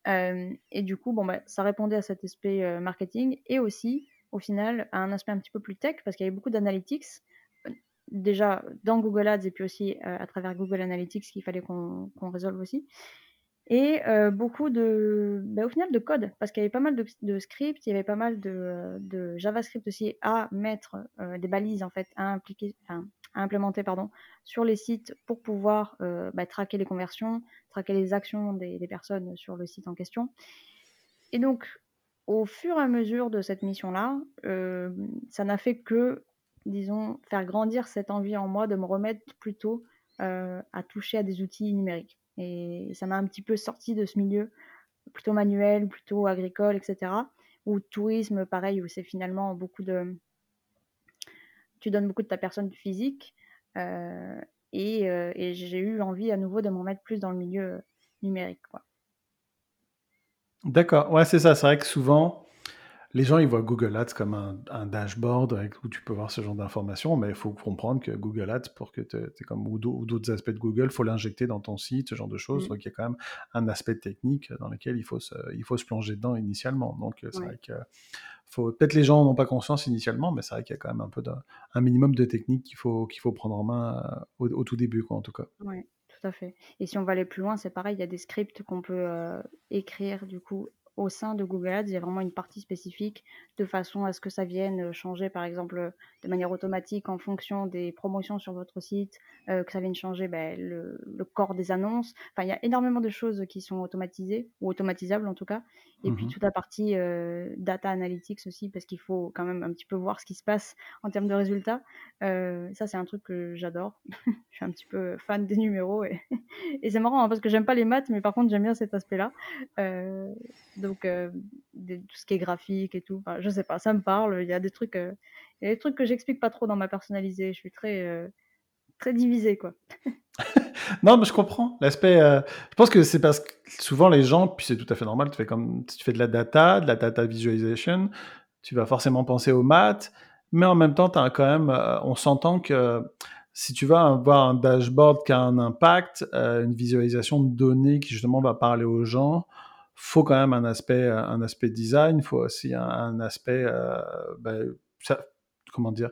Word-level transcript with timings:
et 0.06 0.82
du 0.84 0.96
coup, 0.96 1.12
bon, 1.12 1.26
bah, 1.26 1.42
ça 1.46 1.64
répondait 1.64 1.98
à 1.98 2.02
cet 2.02 2.24
aspect 2.24 2.80
marketing 2.80 3.42
et 3.48 3.60
aussi, 3.60 4.08
au 4.32 4.40
final, 4.40 4.88
à 4.94 5.00
un 5.00 5.12
aspect 5.12 5.34
un 5.34 5.40
petit 5.40 5.52
peu 5.52 5.60
plus 5.60 5.76
tech 5.76 5.98
parce 6.06 6.16
qu'il 6.16 6.26
y 6.26 6.28
avait 6.28 6.36
beaucoup 6.36 6.50
d'analytics. 6.50 7.04
Déjà 8.10 8.64
dans 8.86 9.00
Google 9.00 9.28
Ads 9.28 9.46
et 9.46 9.52
puis 9.52 9.66
aussi 9.66 9.98
à 10.02 10.26
travers 10.28 10.56
Google 10.56 10.80
Analytics 10.80 11.24
qu'il 11.24 11.44
fallait 11.44 11.62
qu'on 11.62 12.10
résolve 12.32 12.60
aussi 12.62 12.88
et 13.68 14.02
beaucoup 14.32 14.70
de, 14.70 15.42
bah, 15.46 15.66
au 15.66 15.70
final, 15.70 15.92
de 15.92 16.00
code, 16.00 16.32
parce 16.40 16.52
qu'il 16.52 16.62
y 16.62 16.66
avait 16.66 16.70
pas 16.70 16.82
mal 16.82 16.96
de, 16.96 17.40
scripts, 17.40 17.86
il 17.86 17.90
y 17.90 17.94
avait 17.94 18.04
pas 18.04 18.16
mal 18.16 18.40
de, 18.40 19.38
JavaScript 19.38 19.88
aussi 19.88 20.16
à 20.22 20.50
mettre 20.52 20.98
des 21.38 21.48
balises 21.48 21.82
en 21.82 21.90
fait 21.90 22.08
à 22.16 22.32
impliquer, 22.34 22.76
à 22.90 23.00
implémenter 23.36 23.84
pardon, 23.84 24.10
sur 24.44 24.66
les 24.66 24.76
sites 24.76 25.16
pour 25.26 25.42
pouvoir 25.42 25.96
bah, 26.34 26.46
traquer 26.46 26.78
les 26.78 26.86
conversions, 26.86 27.42
traquer 27.70 27.94
les 27.94 28.14
actions 28.14 28.54
des, 28.54 28.80
des, 28.80 28.88
personnes 28.88 29.36
sur 29.38 29.56
le 29.56 29.66
site 29.66 29.88
en 29.88 29.94
question. 29.94 30.30
Et 31.32 31.40
donc, 31.40 31.66
au 32.28 32.46
fur 32.46 32.78
et 32.78 32.82
à 32.82 32.88
mesure 32.88 33.30
de 33.30 33.42
cette 33.42 33.64
mission-là, 33.64 34.20
ça 35.30 35.44
n'a 35.44 35.58
fait 35.58 35.78
que, 35.78 36.26
disons, 36.66 37.20
faire 37.30 37.46
grandir 37.46 37.88
cette 37.88 38.12
envie 38.12 38.36
en 38.36 38.48
moi 38.48 38.68
de 38.68 38.76
me 38.76 38.86
remettre 38.86 39.22
plutôt 39.40 39.84
à 40.20 40.84
toucher 40.90 41.18
à 41.18 41.24
des 41.24 41.42
outils 41.42 41.74
numériques. 41.74 42.20
Et 42.38 42.92
ça 42.94 43.06
m'a 43.06 43.18
un 43.18 43.26
petit 43.26 43.42
peu 43.42 43.56
sorti 43.58 43.96
de 43.96 44.06
ce 44.06 44.18
milieu 44.18 44.52
plutôt 45.12 45.34
manuel, 45.34 45.88
plutôt 45.88 46.28
agricole, 46.28 46.76
etc. 46.76 47.12
Ou 47.66 47.80
tourisme, 47.80 48.46
pareil, 48.46 48.82
où 48.82 48.88
c'est 48.88 49.04
finalement 49.04 49.54
beaucoup 49.54 49.84
de. 49.84 50.18
Tu 51.80 51.92
donnes 51.92 52.08
beaucoup 52.08 52.22
de 52.24 52.28
ta 52.28 52.38
personne 52.38 52.72
physique. 52.72 53.34
Euh, 53.78 54.40
et, 54.72 55.10
euh, 55.10 55.32
et 55.36 55.54
j'ai 55.54 55.78
eu 55.78 56.02
envie 56.02 56.32
à 56.32 56.38
nouveau 56.38 56.62
de 56.62 56.70
m'en 56.70 56.84
mettre 56.84 57.02
plus 57.02 57.20
dans 57.20 57.32
le 57.32 57.38
milieu 57.38 57.82
numérique. 58.22 58.62
D'accord, 60.64 61.12
ouais, 61.12 61.26
c'est 61.26 61.40
ça. 61.40 61.56
C'est 61.56 61.68
vrai 61.68 61.78
que 61.78 61.86
souvent, 61.86 62.43
les 63.14 63.24
gens, 63.24 63.38
ils 63.38 63.48
voient 63.48 63.62
Google 63.62 63.96
Ads 63.96 64.14
comme 64.16 64.34
un, 64.34 64.86
dashboard 64.86 65.70
où 65.84 65.90
tu 65.90 66.02
peux 66.04 66.14
voir 66.14 66.32
ce 66.32 66.42
genre 66.42 66.56
d'informations, 66.56 67.16
mais 67.16 67.30
il 67.30 67.36
faut 67.36 67.52
comprendre 67.52 68.02
que 68.02 68.12
Google 68.12 68.50
Ads, 68.50 68.70
pour 68.76 68.92
que 68.92 69.02
tu 69.02 69.18
es 69.18 69.44
comme, 69.46 69.68
ou 69.68 69.78
d'autres 69.78 70.32
aspects 70.32 70.52
de 70.52 70.60
Google, 70.60 70.86
il 70.86 70.90
faut 70.92 71.04
l'injecter 71.04 71.46
dans 71.46 71.60
ton 71.60 71.78
site, 71.78 72.10
ce 72.10 72.16
genre 72.16 72.28
de 72.28 72.38
choses. 72.38 72.66
Mm. 72.66 72.70
Donc, 72.70 72.86
il 72.86 72.86
y 72.86 72.92
a 72.92 72.92
quand 72.92 73.04
même 73.04 73.18
un 73.54 73.68
aspect 73.68 73.96
technique 73.96 74.52
dans 74.60 74.70
lequel 74.70 74.98
il 74.98 75.04
faut 75.04 75.20
se, 75.20 75.36
il 75.56 75.64
faut 75.64 75.78
se 75.78 75.86
plonger 75.86 76.16
dedans 76.16 76.36
initialement. 76.36 76.98
Donc, 77.00 77.20
c'est 77.22 77.38
vrai 77.38 77.60
que 77.62 77.74
peut-être 78.56 78.94
les 78.94 79.04
gens 79.04 79.24
n'ont 79.24 79.36
pas 79.36 79.46
conscience 79.46 79.88
initialement, 79.88 80.32
mais 80.32 80.42
c'est 80.42 80.56
vrai 80.56 80.64
qu'il 80.64 80.74
y 80.74 80.78
a 80.78 80.78
quand 80.78 80.90
même 80.90 81.02
un 81.02 81.10
peu 81.10 81.24
un 81.74 81.82
minimum 81.82 82.16
de 82.16 82.26
technique 82.26 82.64
qu'il 82.64 82.78
faut, 82.78 83.08
qu'il 83.08 83.22
faut 83.22 83.32
prendre 83.32 83.56
en 83.56 83.64
main 83.64 84.26
euh, 84.42 84.50
au, 84.54 84.64
tout 84.64 84.76
début, 84.76 85.04
quoi, 85.04 85.18
en 85.18 85.22
tout 85.22 85.32
cas. 85.32 85.46
Oui, 85.62 85.84
tout 86.08 86.28
à 86.28 86.32
fait. 86.32 86.56
Et 86.80 86.86
si 86.86 86.98
on 86.98 87.04
va 87.04 87.14
aller 87.14 87.26
plus 87.26 87.42
loin, 87.42 87.58
c'est 87.58 87.70
pareil, 87.70 87.96
il 87.96 88.00
y 88.00 88.04
a 88.04 88.08
des 88.08 88.18
scripts 88.18 88.64
qu'on 88.64 88.82
peut 88.82 88.94
euh, 88.94 89.42
écrire, 89.72 90.26
du 90.26 90.40
coup, 90.40 90.70
au 90.96 91.10
sein 91.10 91.36
de 91.36 91.44
Google 91.44 91.70
Ads, 91.70 91.88
il 91.88 91.94
y 91.94 91.98
a 91.98 92.00
vraiment 92.00 92.22
une 92.22 92.32
partie 92.32 92.62
spécifique 92.62 93.24
de 93.58 93.66
façon 93.66 94.06
à 94.06 94.14
ce 94.14 94.22
que 94.22 94.30
ça 94.30 94.46
vienne 94.46 94.92
changer, 94.94 95.30
par 95.30 95.44
exemple, 95.44 95.94
de 96.24 96.28
manière 96.28 96.52
automatique 96.52 97.10
en 97.10 97.18
fonction 97.18 97.66
des 97.66 97.92
promotions 97.92 98.40
sur 98.40 98.54
votre 98.54 98.80
site, 98.80 99.20
euh, 99.50 99.64
que 99.64 99.72
ça 99.72 99.80
vienne 99.80 99.96
changer 99.96 100.28
ben, 100.28 100.60
le, 100.60 101.00
corps 101.34 101.56
des 101.56 101.72
annonces. 101.72 102.14
Enfin, 102.32 102.46
il 102.46 102.50
y 102.50 102.54
a 102.54 102.64
énormément 102.64 103.02
de 103.02 103.10
choses 103.10 103.44
qui 103.50 103.62
sont 103.62 103.78
automatisées, 103.78 104.50
ou 104.62 104.70
automatisables 104.70 105.28
en 105.28 105.34
tout 105.34 105.46
cas. 105.46 105.64
Et 106.06 106.12
puis 106.12 106.26
mmh 106.26 106.30
toute 106.30 106.44
la 106.44 106.52
partie 106.52 106.96
euh, 106.96 107.54
data 107.58 107.90
analytics 107.90 108.46
aussi, 108.46 108.70
parce 108.70 108.84
qu'il 108.84 109.00
faut 109.00 109.32
quand 109.34 109.46
même 109.46 109.64
un 109.64 109.72
petit 109.72 109.86
peu 109.86 109.96
voir 109.96 110.20
ce 110.20 110.26
qui 110.26 110.34
se 110.34 110.44
passe 110.44 110.76
en 111.02 111.10
termes 111.10 111.28
de 111.28 111.34
résultats. 111.34 111.82
Euh, 112.24 112.70
ça, 112.74 112.88
c'est 112.88 112.98
un 112.98 113.06
truc 113.06 113.24
que 113.24 113.56
j'adore. 113.56 114.02
Je 114.52 114.58
suis 114.58 114.66
un 114.66 114.72
petit 114.72 114.86
peu 114.86 115.18
fan 115.18 115.46
des 115.46 115.56
numéros. 115.56 116.04
Et, 116.04 116.22
et 116.82 116.90
c'est 116.90 117.00
marrant, 117.00 117.24
hein, 117.24 117.30
parce 117.30 117.40
que 117.40 117.48
j'aime 117.48 117.66
pas 117.66 117.74
les 117.74 117.86
maths, 117.86 118.10
mais 118.10 118.20
par 118.20 118.34
contre, 118.34 118.50
j'aime 118.50 118.64
bien 118.64 118.74
cet 118.74 118.94
aspect-là. 118.94 119.32
Donc, 120.84 121.02
tout 121.02 122.16
ce 122.16 122.26
qui 122.26 122.36
est 122.36 122.38
graphique 122.38 122.94
et 122.94 123.02
tout. 123.02 123.24
Enfin, 123.26 123.42
je 123.42 123.50
sais 123.50 123.64
pas, 123.64 123.80
ça 123.80 123.94
me 123.94 124.02
parle. 124.02 124.44
Il 124.44 124.48
y 124.48 124.54
a 124.54 124.60
des 124.60 124.70
trucs, 124.70 124.96
il 124.96 125.68
y 125.68 125.72
des 125.72 125.80
trucs 125.80 125.96
que 125.96 126.06
j'explique 126.06 126.40
pas 126.40 126.52
trop 126.52 126.68
dans 126.68 126.76
ma 126.76 126.88
personnalisée. 126.88 127.54
Je 127.54 127.60
suis 127.60 127.72
très, 127.72 128.30
très 129.00 129.14
divisée, 129.14 129.58
quoi. 129.58 129.74
non, 131.04 131.18
mais 131.18 131.26
je 131.26 131.34
comprends 131.34 131.78
l'aspect. 131.82 132.20
Euh, 132.20 132.42
je 132.72 132.76
pense 132.76 132.90
que 132.90 133.04
c'est 133.04 133.20
parce 133.20 133.40
que 133.40 133.52
souvent 133.68 134.10
les 134.10 134.24
gens, 134.24 134.48
puis 134.48 134.66
c'est 134.66 134.78
tout 134.78 134.86
à 134.90 134.96
fait 134.96 135.06
normal, 135.06 135.30
tu 135.30 135.38
fais 135.38 135.46
comme 135.46 135.84
si 135.90 135.98
tu 135.98 136.04
fais 136.04 136.14
de 136.14 136.20
la 136.20 136.28
data, 136.28 136.80
de 136.80 136.88
la 136.88 136.96
data 136.96 137.26
visualization, 137.26 138.10
tu 138.62 138.76
vas 138.76 138.86
forcément 138.86 139.24
penser 139.24 139.52
aux 139.52 139.64
maths, 139.64 140.14
mais 140.52 140.66
en 140.66 140.76
même 140.76 140.94
temps, 140.94 141.10
as 141.10 141.30
quand 141.30 141.46
même, 141.46 141.70
euh, 141.70 142.00
on 142.04 142.16
s'entend 142.16 142.60
que 142.60 143.04
si 143.54 143.74
tu 143.74 143.86
vas 143.86 144.08
avoir 144.08 144.50
un 144.50 144.54
dashboard 144.56 145.24
qui 145.26 145.32
a 145.32 145.40
un 145.40 145.58
impact, 145.60 146.26
euh, 146.34 146.64
une 146.64 146.74
visualisation 146.74 147.42
de 147.42 147.56
données 147.56 148.00
qui 148.00 148.14
justement 148.14 148.42
va 148.42 148.54
parler 148.54 148.84
aux 148.84 149.06
gens, 149.06 149.46
faut 149.96 150.24
quand 150.24 150.36
même 150.36 150.54
un 150.54 150.66
aspect, 150.66 151.08
un 151.08 151.42
aspect 151.42 151.70
design, 151.70 152.18
il 152.18 152.24
faut 152.24 152.40
aussi 152.40 152.74
un, 152.74 153.20
aspect, 153.20 153.66
ben, 154.40 154.74
ça, 155.00 155.26
comment 155.72 155.92
dire, 155.92 156.10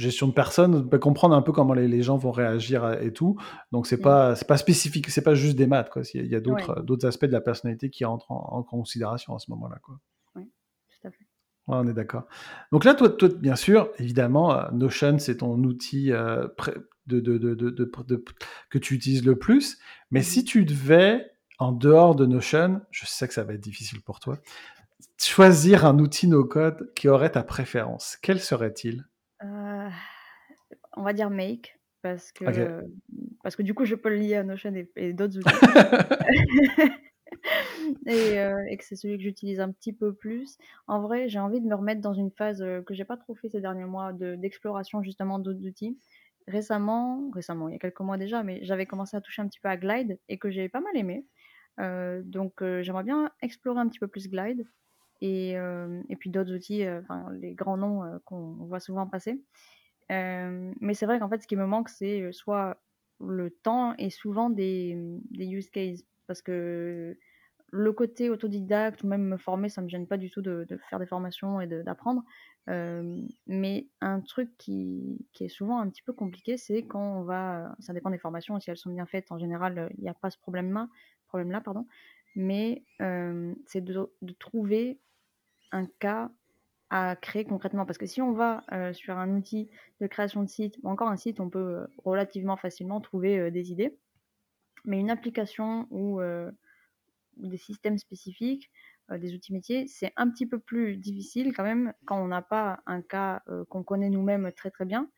gestion 0.00 0.28
de 0.28 0.32
personnes, 0.32 0.88
comprendre 0.98 1.34
un 1.34 1.42
peu 1.42 1.52
comment 1.52 1.74
les, 1.74 2.02
gens 2.02 2.16
vont 2.16 2.30
réagir 2.30 2.90
et 3.00 3.12
tout. 3.12 3.36
Donc 3.72 3.86
c'est 3.86 4.00
pas 4.00 4.34
c'est 4.34 4.46
pas 4.46 4.56
spécifique, 4.56 5.10
c'est 5.10 5.22
pas 5.22 5.34
juste 5.34 5.56
des 5.56 5.66
maths 5.66 5.90
quoi. 5.90 6.02
Il 6.14 6.26
y 6.26 6.34
a, 6.34 6.40
d'autres 6.40 6.82
d'autres 6.82 7.06
aspects 7.06 7.26
de 7.26 7.32
la 7.32 7.40
personnalité 7.40 7.90
qui 7.90 8.04
entrent 8.04 8.32
en, 8.32 8.62
considération 8.62 9.34
à 9.34 9.38
ce 9.38 9.50
moment-là 9.50 9.78
quoi. 9.82 10.00
Oui, 10.34 10.50
tout 10.88 11.08
à 11.08 11.10
fait. 11.10 11.26
on 11.66 11.86
est 11.86 11.92
d'accord. 11.92 12.26
Donc 12.72 12.84
là, 12.84 12.94
toi, 12.94 13.10
toi, 13.10 13.28
bien 13.28 13.56
sûr, 13.56 13.90
évidemment, 13.98 14.54
euh, 14.54 14.70
Notion, 14.72 15.18
c'est 15.18 15.38
ton 15.38 15.62
outil 15.64 16.12
euh, 16.12 16.46
de, 17.06 17.20
de, 17.20 17.38
de, 17.38 18.24
que 18.70 18.78
tu 18.78 18.94
utilises 18.94 19.24
le 19.24 19.36
plus. 19.36 19.78
Mais 20.10 20.22
si 20.22 20.40
mmh 20.40 20.44
tu 20.44 20.64
devais, 20.64 21.30
en 21.60 21.70
dehors 21.72 22.14
de 22.16 22.26
Notion, 22.26 22.80
je 22.90 23.06
sais 23.06 23.28
que 23.28 23.34
ça 23.34 23.44
va 23.44 23.52
être 23.52 23.60
difficile 23.60 24.00
pour 24.00 24.18
toi, 24.18 24.38
choisir 25.18 25.84
un 25.84 25.98
outil 25.98 26.26
no-code 26.26 26.90
qui 26.94 27.06
aurait 27.08 27.30
ta 27.30 27.42
préférence, 27.42 28.16
quel 28.22 28.40
serait-il? 28.40 29.04
Euh, 29.44 29.90
on 30.96 31.02
va 31.02 31.12
dire 31.12 31.28
Make, 31.28 31.78
parce 32.00 32.32
que, 32.32 32.82
parce 33.42 33.56
que 33.56 33.62
du 33.62 33.74
coup, 33.74 33.84
je 33.84 33.94
peux 33.94 34.08
le 34.08 34.16
lier 34.16 34.36
à 34.36 34.42
Notion 34.42 34.74
et, 34.74 34.90
et 34.96 35.12
d'autres 35.12 35.38
outils. 35.38 35.50
et, 38.06 38.76
que 38.78 38.84
c'est 38.84 38.96
celui 38.96 39.18
que 39.18 39.22
j'utilise 39.22 39.60
un 39.60 39.70
petit 39.70 39.92
peu 39.92 40.14
plus. 40.14 40.56
En 40.86 41.02
vrai, 41.02 41.28
j'ai 41.28 41.38
envie 41.38 41.60
de 41.60 41.66
me 41.66 41.74
remettre 41.74 42.00
dans 42.00 42.14
une 42.14 42.30
phase 42.30 42.64
que 42.86 42.94
j'ai 42.94 43.04
pas 43.04 43.18
trop 43.18 43.34
fait 43.34 43.50
ces 43.50 43.60
derniers 43.60 43.84
mois 43.84 44.14
d'exploration 44.14 45.02
justement 45.02 45.38
d'autres 45.38 45.66
outils. 45.66 45.98
Récemment, 46.48 47.30
récemment, 47.34 47.68
il 47.68 47.72
y 47.72 47.76
a 47.76 47.78
quelques 47.78 48.00
mois 48.00 48.16
déjà, 48.16 48.42
mais 48.42 48.60
j'avais 48.62 48.86
commencé 48.86 49.14
à 49.14 49.20
toucher 49.20 49.42
un 49.42 49.46
petit 49.46 49.60
peu 49.60 49.68
à 49.68 49.76
Glide 49.76 50.18
et 50.30 50.38
que 50.38 50.50
j'ai 50.50 50.70
pas 50.70 50.80
mal 50.80 50.96
aimé. 50.96 51.26
Donc 51.78 52.62
j'aimerais 52.80 53.04
bien 53.04 53.30
explorer 53.42 53.80
un 53.80 53.88
petit 53.88 53.98
peu 53.98 54.08
plus 54.08 54.28
Glide 54.28 54.66
et, 55.20 55.52
et 55.52 56.16
puis 56.16 56.30
d'autres 56.30 56.54
outils, 56.54 56.84
les 57.32 57.54
grands 57.54 57.76
noms 57.76 58.20
qu'on 58.24 58.54
voit 58.66 58.80
souvent 58.80 59.06
passer. 59.06 59.42
mais 60.08 60.94
c'est 60.94 61.06
vrai 61.06 61.18
qu'en 61.18 61.28
fait, 61.28 61.42
ce 61.42 61.46
qui 61.46 61.56
me 61.56 61.66
manque, 61.66 61.88
c'est 61.88 62.32
soit 62.32 62.82
le 63.20 63.50
temps 63.50 63.94
et 63.98 64.10
souvent 64.10 64.50
des, 64.50 64.96
des 65.30 65.46
use 65.46 65.70
cases. 65.70 66.04
Parce 66.26 66.42
que 66.42 67.16
le 67.72 67.92
côté 67.92 68.30
autodidacte 68.30 69.02
ou 69.02 69.06
même 69.06 69.22
me 69.22 69.36
former, 69.36 69.68
ça 69.68 69.82
me 69.82 69.88
gêne 69.88 70.06
pas 70.06 70.16
du 70.16 70.30
tout 70.30 70.42
de, 70.42 70.66
faire 70.88 70.98
des 70.98 71.06
formations 71.06 71.60
et 71.60 71.66
d'apprendre. 71.66 72.22
mais 73.46 73.88
un 74.00 74.20
truc 74.20 74.50
qui, 74.58 75.18
qui, 75.32 75.44
est 75.44 75.48
souvent 75.48 75.80
un 75.80 75.88
petit 75.88 76.02
peu 76.02 76.12
compliqué, 76.12 76.56
c'est 76.56 76.82
quand 76.82 77.18
on 77.18 77.22
va, 77.22 77.74
ça 77.78 77.92
dépend 77.92 78.10
des 78.10 78.18
formations, 78.18 78.58
si 78.60 78.70
elles 78.70 78.76
sont 78.76 78.90
bien 78.90 79.06
faites, 79.06 79.30
en 79.30 79.38
général, 79.38 79.90
il 79.98 80.02
n'y 80.02 80.08
a 80.08 80.14
pas 80.14 80.30
ce 80.30 80.38
problème-là, 80.38 80.88
problème 81.30 81.50
-là 81.52 81.62
pardon, 81.62 81.86
mais 82.36 82.82
c'est 83.66 83.82
de, 83.82 84.10
trouver 84.38 84.98
un 85.72 85.86
cas 85.86 86.30
à 86.90 87.16
créer 87.16 87.44
concrètement. 87.44 87.86
Parce 87.86 87.98
que 87.98 88.06
si 88.06 88.20
on 88.20 88.32
va 88.32 88.64
sur 88.92 89.16
un 89.16 89.30
outil 89.36 89.70
de 90.00 90.06
création 90.06 90.42
de 90.42 90.48
site, 90.48 90.76
ou 90.82 90.90
encore 90.90 91.08
un 91.08 91.16
site, 91.16 91.40
on 91.40 91.50
peut 91.50 91.86
relativement 92.04 92.56
facilement 92.56 93.00
trouver 93.00 93.50
des 93.50 93.72
idées. 93.72 93.96
Mais 94.84 94.98
une 94.98 95.10
application 95.10 95.86
ou 95.90 96.20
des 97.36 97.56
systèmes 97.56 97.98
spécifiques, 97.98 98.70
des 99.10 99.34
outils 99.34 99.52
métiers, 99.52 99.86
c'est 99.88 100.12
un 100.16 100.30
petit 100.30 100.46
peu 100.46 100.58
plus 100.58 100.96
difficile 100.96 101.52
quand 101.52 101.64
même 101.64 101.92
quand 102.06 102.20
on 102.22 102.28
n'a 102.28 102.42
pas 102.42 102.80
un 102.86 103.02
cas 103.02 103.42
qu'on 103.68 103.82
connaît 103.82 104.10
nous-mêmes 104.10 104.52
très 104.52 104.70
très 104.70 104.84
bien. 104.84 105.08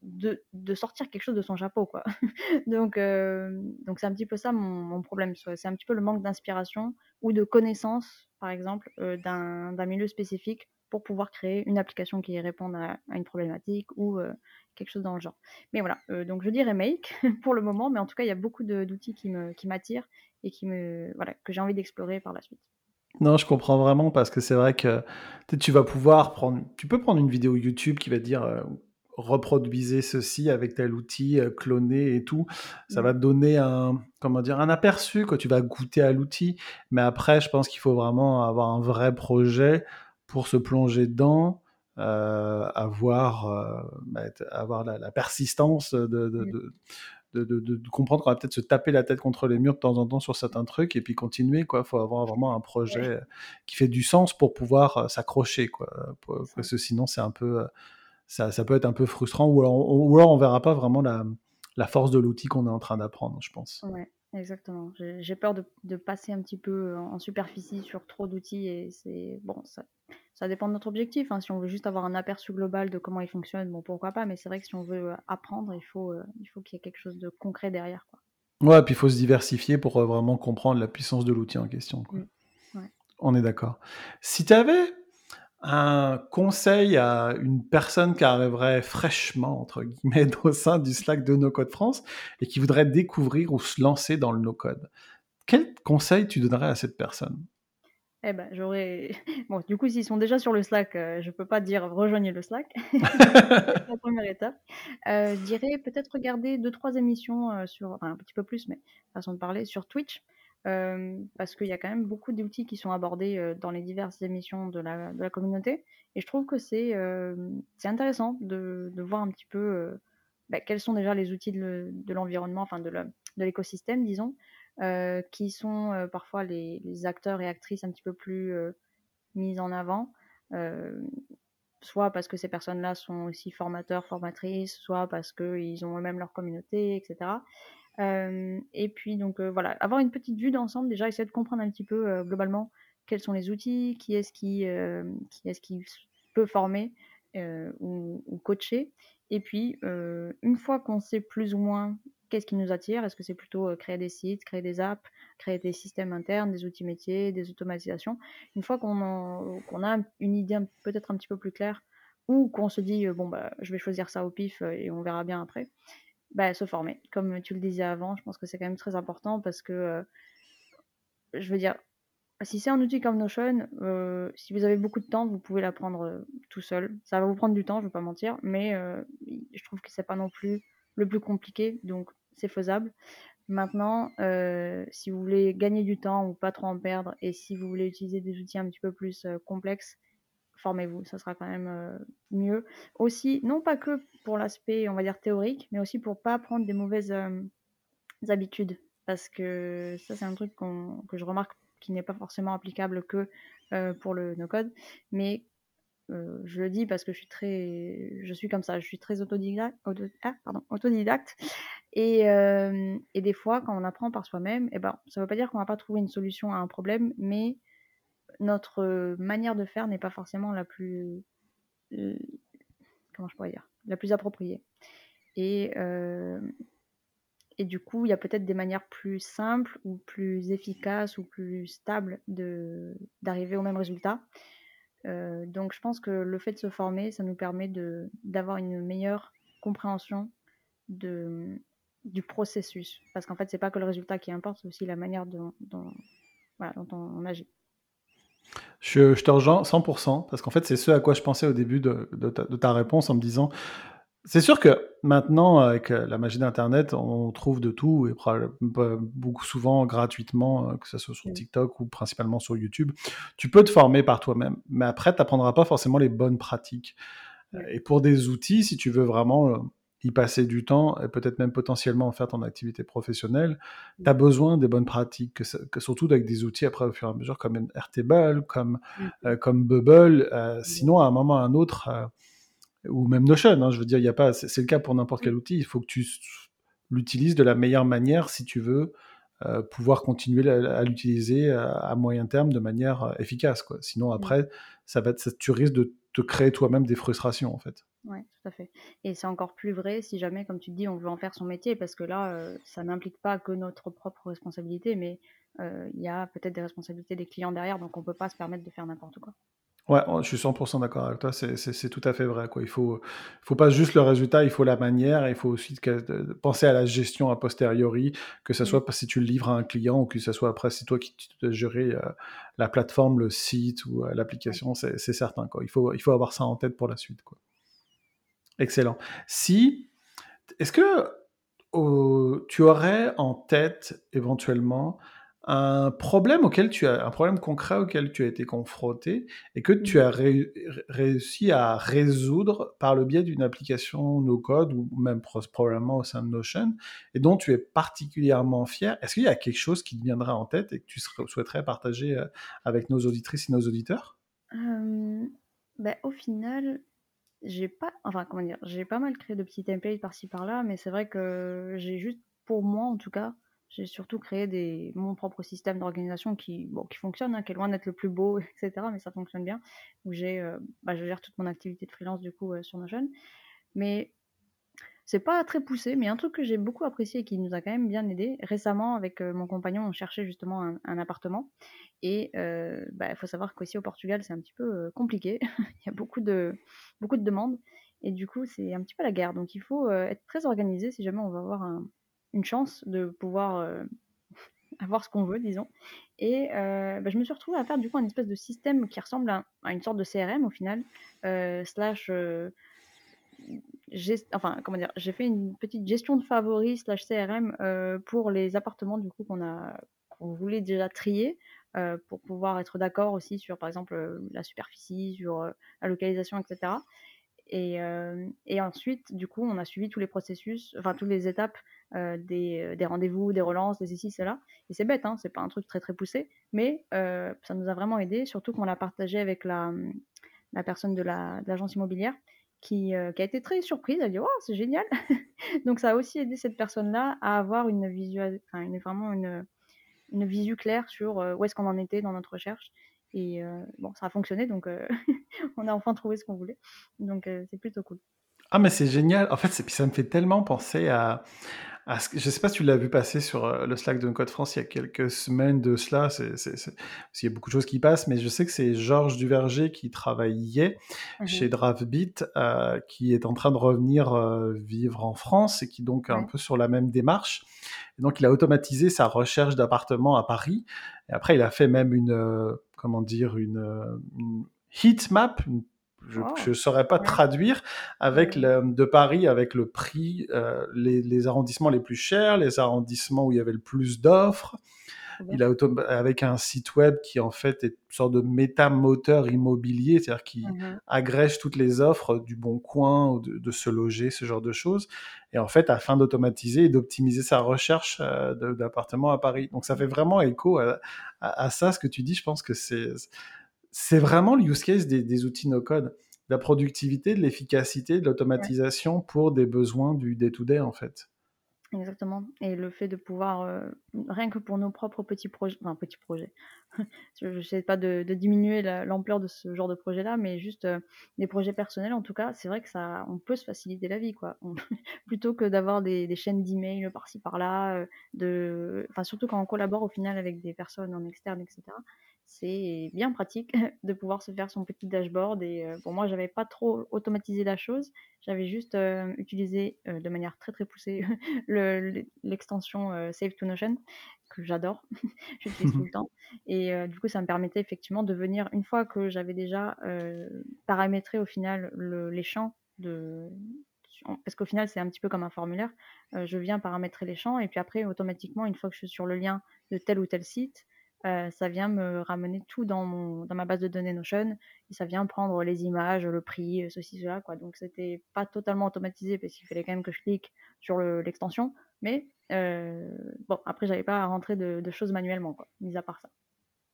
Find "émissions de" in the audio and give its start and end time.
114.22-114.80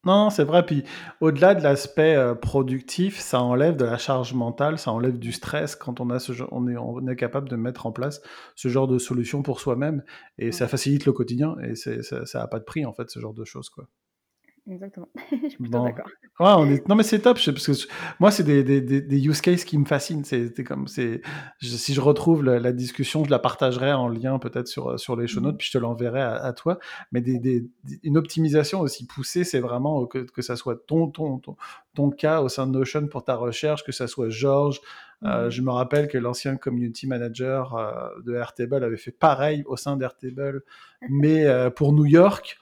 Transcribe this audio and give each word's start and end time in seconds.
Non, 0.04 0.28
c'est 0.28 0.44
vrai, 0.44 0.66
puis 0.66 0.84
au-delà 1.20 1.54
de 1.54 1.62
l'aspect, 1.62 2.34
productif, 2.42 3.18
ça 3.20 3.40
enlève 3.40 3.76
de 3.76 3.86
la 3.86 3.96
charge 3.96 4.34
mentale, 4.34 4.78
ça 4.78 4.92
enlève 4.92 5.18
du 5.18 5.32
stress 5.32 5.76
quand 5.76 5.98
on 5.98 6.10
a 6.10 6.18
ce 6.18 6.32
on 6.50 6.68
est 6.68 6.76
on 6.76 7.06
est 7.08 7.16
capable 7.16 7.48
de 7.48 7.56
mettre 7.56 7.86
en 7.86 7.92
place 7.92 8.20
ce 8.54 8.68
genre 8.68 8.86
de 8.86 8.98
solution 8.98 9.42
pour 9.42 9.60
soi-même 9.60 10.04
et 10.36 10.52
Ouais, 10.52 10.52
ça 10.52 10.68
facilite 10.68 11.06
le 11.06 11.12
quotidien 11.14 11.56
et 11.62 11.74
ça 11.74 12.26
ça 12.26 12.42
a 12.42 12.46
pas 12.48 12.58
de 12.58 12.64
prix 12.64 12.84
en 12.84 12.92
fait 12.92 13.08
ce 13.08 13.18
genre 13.18 13.32
de 13.32 13.44
choses, 13.46 13.70
quoi. 13.70 13.86
Exactement. 14.70 15.08
Je 15.30 15.48
suis 15.48 15.56
plutôt 15.58 15.78
Bon. 15.78 15.84
d'accord. 15.84 16.06
Ouais, 16.40 16.48
on 16.56 16.66
est... 16.70 16.88
Non, 16.88 16.94
mais 16.96 17.02
c'est 17.04 17.20
top, 17.20 17.38
je 17.38 17.50
parce 17.52 17.66
que 17.66 17.72
je- 17.74 17.86
moi, 18.18 18.30
c'est 18.32 18.42
des, 18.42 18.64
des, 18.64 19.00
use 19.26 19.40
cases 19.40 19.64
qui 19.64 19.78
me 19.78 19.84
fascinent. 19.84 20.24
C'est 20.24 20.52
comme, 20.64 20.88
je- 20.88 21.18
si 21.60 21.94
je 21.94 22.00
retrouve 22.00 22.42
la, 22.44 22.58
la 22.58 22.72
discussion, 22.72 23.24
je 23.24 23.30
la 23.30 23.38
partagerai 23.38 23.92
en 23.92 24.08
lien 24.08 24.38
peut-être 24.40 24.66
sur, 24.66 24.98
sur 24.98 25.14
les 25.16 25.26
show 25.28 25.40
notes, 25.40 25.54
Mmh 25.54 25.58
puis 25.58 25.66
je 25.68 25.72
te 25.72 25.78
l'enverrai 25.78 26.22
à, 26.22 26.34
à 26.34 26.52
toi. 26.52 26.78
Mais 27.12 27.20
des, 27.20 27.66
une 28.02 28.16
optimisation 28.18 28.80
aussi 28.80 29.06
poussée, 29.06 29.44
c'est 29.44 29.60
vraiment 29.60 30.06
que, 30.06 30.18
que 30.18 30.42
ça 30.42 30.56
soit 30.56 30.84
ton, 30.86 31.08
ton, 31.08 31.38
ton, 31.38 31.56
ton 31.94 32.10
cas 32.10 32.40
au 32.40 32.48
sein 32.48 32.66
de 32.66 32.72
Notion 32.72 33.06
pour 33.06 33.24
ta 33.24 33.36
recherche, 33.36 33.84
que 33.84 33.92
ça 33.92 34.06
soit 34.08 34.28
Georges. 34.30 34.80
Euh, 35.24 35.46
Mmh 35.46 35.50
je 35.50 35.62
me 35.62 35.70
rappelle 35.70 36.08
que 36.08 36.18
l'ancien 36.18 36.56
community 36.56 37.06
manager 37.06 37.76
euh, 37.76 38.08
de 38.26 38.34
Airtable 38.34 38.82
avait 38.84 38.96
fait 38.98 39.12
pareil 39.12 39.62
au 39.66 39.76
sein 39.76 39.96
d'Airtable, 39.96 40.62
mais 41.08 41.46
euh, 41.46 41.70
pour 41.70 41.92
New 41.94 42.04
York. 42.04 42.58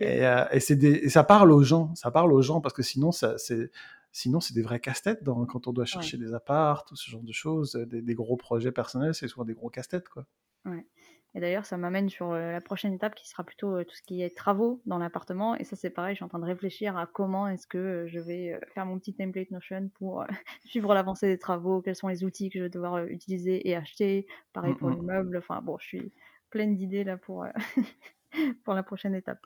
Et, 0.00 0.26
euh, 0.26 0.44
et, 0.50 0.60
c'est 0.60 0.76
des, 0.76 0.92
et 0.92 1.08
ça 1.08 1.24
parle 1.24 1.50
aux 1.52 1.62
gens, 1.62 1.94
ça 1.94 2.10
parle 2.10 2.32
aux 2.32 2.42
gens 2.42 2.60
parce 2.60 2.74
que 2.74 2.82
sinon, 2.82 3.12
c'est, 3.12 3.70
sinon 4.12 4.40
c'est 4.40 4.54
des 4.54 4.62
vrais 4.62 4.80
casse-têtes 4.80 5.22
quand 5.24 5.66
on 5.66 5.72
doit 5.72 5.84
Ouais, 5.94 6.02
chercher 6.02 6.16
des 6.18 6.32
apparts, 6.34 6.84
tout 6.84 6.96
ce 6.96 7.10
genre 7.10 7.22
de 7.22 7.32
choses, 7.32 7.76
euh, 7.76 7.86
des, 7.86 8.02
des 8.02 8.14
gros 8.14 8.36
projets 8.36 8.72
personnels, 8.72 9.14
c'est 9.14 9.28
souvent 9.28 9.44
des 9.44 9.54
gros 9.54 9.70
casse-têtes, 9.70 10.08
quoi. 10.08 10.26
ouais 10.64 10.86
et 11.36 11.40
d'ailleurs 11.40 11.66
ça 11.66 11.76
m'amène 11.76 12.08
sur, 12.08 12.32
heu, 12.32 12.52
la 12.52 12.60
prochaine 12.60 12.92
étape 12.92 13.14
qui 13.16 13.28
sera 13.28 13.42
plutôt, 13.42 13.76
heu, 13.76 13.84
tout 13.84 13.94
ce 13.96 14.02
qui 14.02 14.22
est 14.22 14.36
travaux 14.36 14.80
dans 14.86 14.98
l'appartement 14.98 15.56
et 15.56 15.64
ça 15.64 15.74
c'est 15.76 15.90
pareil, 15.90 16.14
je 16.14 16.18
suis 16.18 16.24
en 16.24 16.28
train 16.28 16.38
de 16.38 16.44
réfléchir 16.44 16.96
à 16.96 17.06
comment 17.06 17.48
est-ce 17.48 17.66
que, 17.66 18.04
je 18.06 18.20
vais, 18.20 18.60
faire 18.72 18.86
mon 18.86 18.98
petit 19.00 19.14
template 19.14 19.50
Notion 19.50 19.90
pour, 19.94 20.24
suivre 20.64 20.94
l'avancée 20.94 21.26
des 21.26 21.38
travaux, 21.38 21.82
quels 21.82 21.96
sont 21.96 22.08
les 22.08 22.22
outils 22.24 22.50
que 22.50 22.58
je 22.60 22.64
vais 22.64 22.70
devoir, 22.70 23.04
utiliser 23.06 23.68
et 23.68 23.74
acheter. 23.74 24.26
Pareil 24.52 24.74
Mm, 24.74 24.78
pour 24.78 24.90
les 24.90 24.96
mm. 24.96 25.06
meubles, 25.06 25.36
enfin 25.38 25.60
bon, 25.60 25.76
je 25.78 25.86
suis 25.86 26.12
pleine 26.50 26.76
d'idées 26.76 27.04
là 27.04 27.16
pour, 27.16 27.46
pour 28.64 28.74
la 28.74 28.82
prochaine 28.84 29.14
étape. 29.14 29.44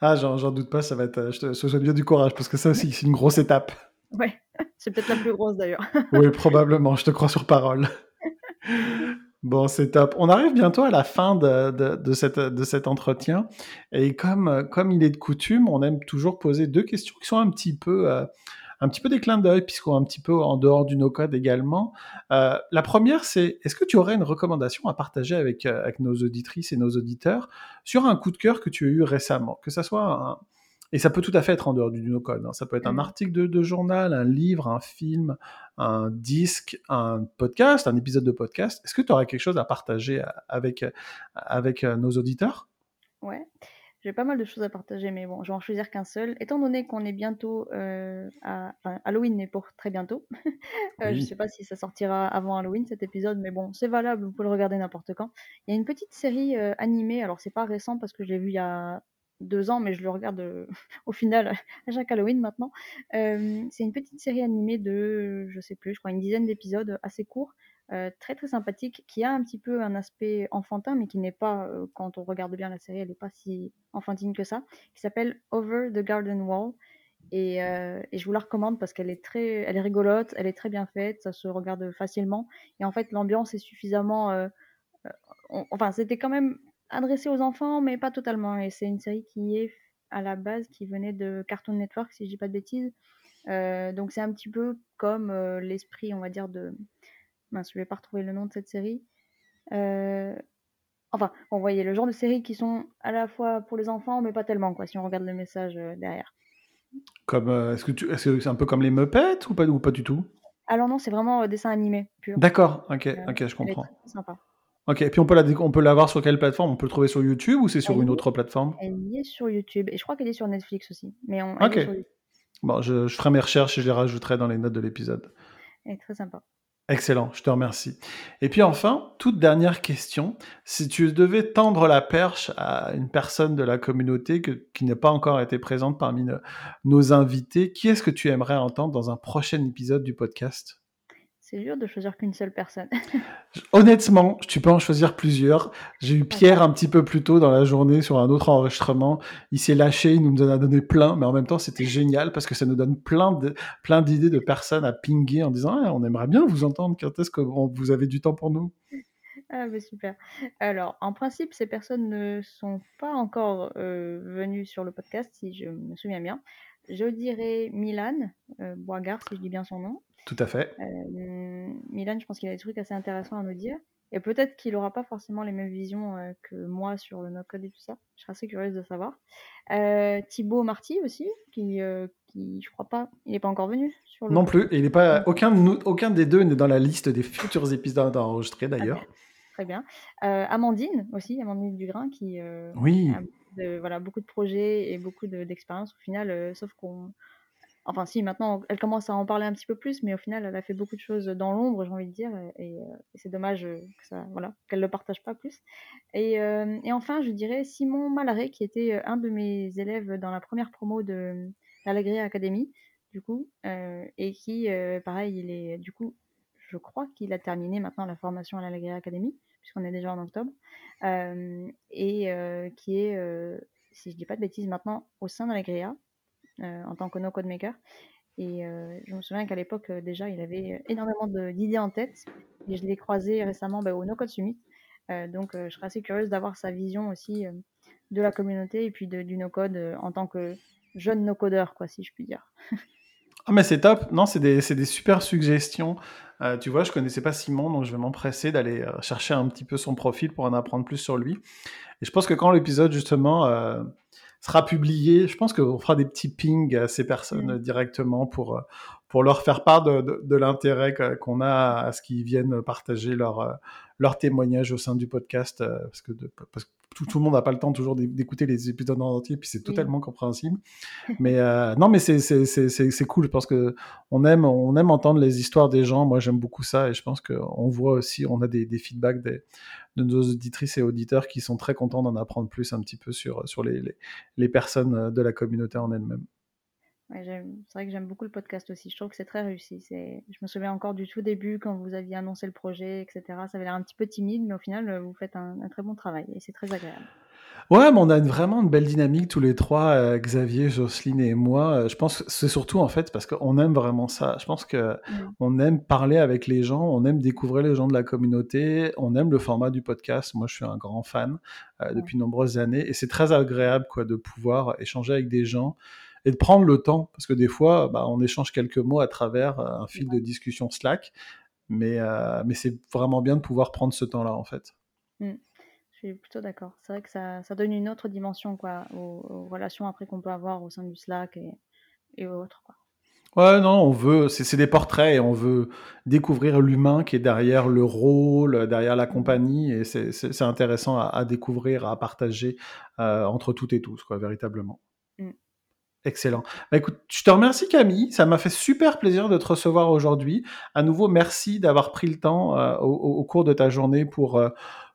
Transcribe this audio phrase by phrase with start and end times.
[0.00, 1.92] Ah, j'en, j'en doute pas, ça va être, euh, je te je te souhaite bien
[1.92, 3.72] du courage parce que ça aussi, c'est une grosse étape.
[4.10, 4.40] Ouais,
[4.78, 5.84] c'est peut-être la plus grosse d'ailleurs.
[6.12, 7.88] Oui, probablement, je te crois sur parole.
[9.42, 10.14] Bon, c'est top.
[10.18, 13.48] On arrive bientôt à la fin de, de, de, cette, de cet entretien.
[13.90, 17.38] Et comme, comme il est de coutume, on aime toujours poser deux questions qui sont
[17.38, 18.24] un petit peu, euh,
[18.82, 21.34] un petit peu des clins d'œil, puisqu'on est un petit peu en dehors du no-code
[21.34, 21.92] également.
[22.32, 26.00] Euh, la première, c'est est-ce que tu aurais une recommandation à partager avec, euh, avec
[26.00, 27.48] nos auditrices et nos auditeurs
[27.84, 29.60] sur un coup de cœur que tu as eu récemment?
[29.62, 30.38] Que ça soit un,
[30.90, 32.44] et ça peut tout à fait être en dehors du no-code.
[32.44, 32.52] Hein.
[32.54, 32.98] Ça peut être un Mmh.
[32.98, 35.36] article de, de, journal, un livre, un film,
[35.78, 38.84] un disque, un podcast, un épisode de podcast.
[38.84, 40.84] Est-ce que tu aurais quelque chose à partager avec,
[41.36, 42.68] avec nos auditeurs?
[43.22, 43.46] Ouais,
[44.02, 46.36] j'ai pas mal de choses à partager, mais bon, je vais en choisir qu'un seul.
[46.40, 48.74] Étant donné qu'on est bientôt euh, à...
[48.84, 50.26] Enfin, Halloween est pour très bientôt.
[51.02, 51.14] euh, Oui.
[51.14, 54.32] Je sais pas si ça sortira avant Halloween cet épisode, mais bon, c'est valable, vous
[54.32, 55.30] pouvez le regarder n'importe quand.
[55.66, 58.30] Il y a une petite série euh, animée, alors c'est pas récent parce que je
[58.30, 59.02] l'ai vu il y a
[59.40, 60.66] deux ans, mais je le regarde euh,
[61.06, 62.72] au final à chaque Halloween maintenant.
[63.12, 67.24] C'est une petite série animée de, je sais plus, je crois une dizaine d'épisodes assez
[67.24, 67.54] courts,
[67.90, 71.32] euh, très très sympathique, qui a un petit peu un aspect enfantin, mais qui n'est
[71.32, 74.62] pas, euh, quand on regarde bien la série, elle n'est pas si enfantine que ça,
[74.94, 76.72] qui s'appelle Over the Garden Wall.
[77.32, 80.46] Et, euh, et, je vous la recommande parce qu'elle est très, elle est rigolote, elle
[80.46, 82.48] est très bien faite, ça se regarde facilement.
[82.80, 84.48] Et en fait, l'ambiance est suffisamment,
[85.70, 86.58] enfin, c'était quand même
[86.88, 88.58] adressé aux enfants, mais pas totalement.
[88.58, 89.72] Et c'est une série qui est
[90.10, 92.92] à la base, qui venait de Cartoon Network, si je dis pas de bêtises.
[93.46, 96.74] Donc c'est un petit peu comme l'esprit, on va dire, de...
[97.52, 99.02] Mince, je vais pas retrouver le nom de cette série.
[99.72, 100.34] Euh...
[101.14, 104.22] Enfin, vous voyez, le genre de séries qui sont à la fois pour les enfants,
[104.22, 106.34] mais pas tellement, quoi, si on regarde le message euh, derrière.
[107.26, 109.66] Comme, euh, est-ce que tu, est-ce que c'est un peu comme les Muppets ou pas,
[109.66, 110.24] ou pas du tout?
[110.66, 112.38] Alors non, c'est vraiment dessin animé pur.
[112.38, 113.84] D'accord, ok, ok, je comprends.
[114.06, 114.38] Sympa.
[114.86, 116.70] Ok, et puis on peut, la, on peut l'avoir sur quelle plateforme?
[116.70, 118.74] On peut le trouver sur YouTube ou c'est sur elle une autre plateforme?
[118.80, 121.14] Elle y est sur YouTube, et je crois qu'elle est sur Netflix aussi.
[121.28, 121.76] Mais on, ok.
[121.76, 121.94] est sur.
[122.62, 125.32] Bon, je, je ferai mes recherches et je les rajouterai dans les notes de l'épisode.
[125.84, 126.42] Elle est très sympa.
[126.92, 127.98] Excellent, je te remercie.
[128.42, 130.36] Et puis enfin, toute dernière question.
[130.66, 134.42] Si tu devais tendre la perche à une personne de la communauté
[134.74, 136.26] qui n'a pas encore été présente parmi
[136.84, 140.81] nos invités, qui est-ce que tu aimerais entendre dans un prochain épisode du podcast?
[141.52, 142.88] C'est dur de choisir qu'une seule personne.
[143.72, 145.70] Honnêtement, tu peux en choisir plusieurs.
[146.00, 149.20] J'ai eu Pierre un petit peu plus tôt dans la journée sur un autre enregistrement.
[149.50, 152.32] Il s'est lâché, il nous en a donné plein, mais en même temps, c'était génial
[152.32, 155.78] parce que ça nous donne plein de plein d'idées de personnes à pinguer en disant
[155.84, 156.96] ah, on aimerait bien vous entendre.
[156.98, 158.72] Quand est-ce que vous avez du temps pour nous?
[159.50, 160.14] Ah bah, super.
[160.58, 165.52] Alors, en principe, ces personnes ne sont pas encore, heu, venues sur le podcast, si
[165.52, 166.40] je me souviens bien.
[166.88, 168.14] Je dirais Milan,
[168.78, 170.00] Boigard, si je dis bien son nom.
[170.26, 170.76] Tout à fait.
[170.78, 173.76] Hem, Milan, je pense qu'il a des trucs assez intéressants à nous dire
[174.14, 177.64] et peut-être qu'il aura pas forcément les mêmes visions, heu, que moi sur le no-code
[177.64, 177.96] et tout ça.
[178.16, 179.18] Je serais assez curieuse de savoir.
[179.72, 183.94] Heu, Thibaut Marty aussi, qui, heu, qui je crois pas il est pas encore venu
[184.04, 185.26] sur le Non plus, et il est pas Non.
[185.26, 189.04] aucun aucun des 2 n'est dans la liste des futurs épisodes à enregistrer d'ailleurs.
[189.52, 189.84] Très bien.
[190.24, 192.38] Heu, Amandine aussi, Amandine Dugrain qui,
[192.74, 193.14] Oui.
[193.14, 193.20] a
[193.56, 197.12] de voilà, beaucoup de projets et beaucoup de d'expérience au final, sauf qu'on
[197.84, 200.44] enfin si maintenant elle commence à en parler un petit peu plus, mais au final
[200.44, 203.28] elle a fait beaucoup de choses dans l'ombre, j'ai envie de dire et et c'est
[203.30, 205.60] dommage, heu, que ça voilà, qu'elle le partage pas plus.
[206.14, 210.40] Et et enfin je dirais Simon Malaret qui était, un de mes élèves dans la
[210.40, 211.50] première promo de
[211.86, 212.72] l'Allegria Academy
[213.12, 214.68] du coup, et qui,
[215.04, 216.16] pareil il est du coup,
[216.56, 220.18] je crois qu'il a terminé maintenant la formation à l'Allegria Academy, puisqu'on est déjà en
[220.22, 220.50] octobre,
[221.02, 223.58] et qui est,
[223.92, 225.96] si je dis pas de bêtises maintenant au sein d'Allegria, heu,
[226.60, 227.74] en tant que no code maker
[228.38, 232.24] et heu, je me souviens qu'à l'époque, heu, déjà il avait énormément d'idées en tête
[232.68, 234.56] et je l'ai croisé récemment, bah, au No Code Summit,
[235.28, 237.44] donc je serais assez curieuse d'avoir sa vision aussi,
[238.10, 240.54] de la communauté et puis de du no code, en tant que
[240.94, 242.50] jeune no codeur quoi, si je puis dire.
[243.46, 244.12] Ah mais c'est top.
[244.12, 245.96] Non, c'est des des super suggestions.
[246.60, 249.76] Tu vois, je connaissais pas Simon, donc je vais m'empresser d'aller, chercher un petit peu
[249.76, 251.38] son profil pour en apprendre plus sur lui
[252.02, 253.46] et je pense que quand l'épisode justement,
[254.42, 258.56] sera publié, je pense qu'on fera des petits pings à ces personnes, heu, directement pour,
[258.58, 258.62] heu,
[259.08, 262.60] pour leur faire part de de de l'intérêt que qu'on a à ce qu'ils viennent
[262.62, 263.52] partager leur, heu,
[263.98, 267.24] leur témoignage au sein du podcast, heu, parce que de parce que tout tout le
[267.24, 269.64] monde n'a pas le temps toujours d'é d'écouter les épisodes en entier, puis c'est Oui.
[269.64, 270.58] totalement compréhensible.
[271.20, 271.38] Mais
[271.76, 275.40] non, mais c'est c'est c'est c'est c'est cool parce qu'on aime on aime entendre les
[275.40, 276.04] histoires des gens.
[276.04, 279.22] Moi, j'aime beaucoup ça et je pense qu'on voit aussi on a des des feedbacks
[279.22, 279.42] des
[279.96, 283.12] de nos auditrices et auditeurs qui sont très contents d'en apprendre plus un petit peu
[283.12, 283.82] sur, sur les
[284.36, 286.26] les personnes, heu, de la communauté en j'aime
[287.68, 288.90] c'est vrai que j'aime beaucoup le podcast aussi.
[288.90, 289.84] Je trouve que c'est très réussi.
[289.90, 293.48] Je me souviens encore du tout début quand vous aviez annoncé le projet et cetera.
[293.48, 295.82] Ça avait l'air un petit peu timide, mais au final, heu, vous faites un très
[295.82, 297.06] bon travail et c'est très agréable.
[297.70, 301.20] Ouais, mais on a une vraiment une belle dynamique tous les 3, heu, Xavier, Jocelyne
[301.20, 304.36] et moi, heu, je pense que c'est surtout en fait parce qu'on aime vraiment ça.
[304.38, 304.76] Je pense Mmh.
[305.38, 309.14] qu'on aime parler avec les gens, on aime découvrir les gens de la communauté, on
[309.16, 310.34] aime le format du podcast.
[310.34, 311.38] Moi, je suis un grand fan,
[311.80, 311.94] heu, Ouais.
[311.94, 315.76] depuis de nombreuses années et c'est très agréable quoi de pouvoir échanger avec des gens
[316.26, 319.08] et de prendre le temps parce que des fois, bah, on échange quelques mots à
[319.08, 321.12] travers, heu, un fil de discussion Slack,
[321.70, 324.74] mais heu, mais c'est vraiment bien de pouvoir prendre ce temps-là, en fait.
[325.20, 325.32] Mmh.
[326.02, 326.72] Je suis plutôt d'accord.
[326.82, 330.20] C'est vrai que ça ça donne une autre dimension quoi aux aux relations après qu'on
[330.20, 331.58] peut avoir au sein du Slack et
[332.18, 332.74] et autres quoi.
[333.36, 335.70] Ouais, non, on veut c'est c'est des portraits et on veut
[336.04, 341.24] découvrir l'humain qui est derrière le rôle, derrière la compagnie et c'est intéressant à à
[341.24, 342.56] découvrir, à partager,
[343.00, 344.80] heu, entre toutes et tous quoi, véritablement.
[345.18, 345.32] Mmh.
[346.04, 346.42] Excellent.
[346.72, 350.44] Bah, écoute, je te remercie Camille, ça m'a fait super plaisir de te recevoir aujourd'hui.
[350.74, 354.50] À nouveau, merci d'avoir pris le temps, heu, au cours de ta journée pour, heu,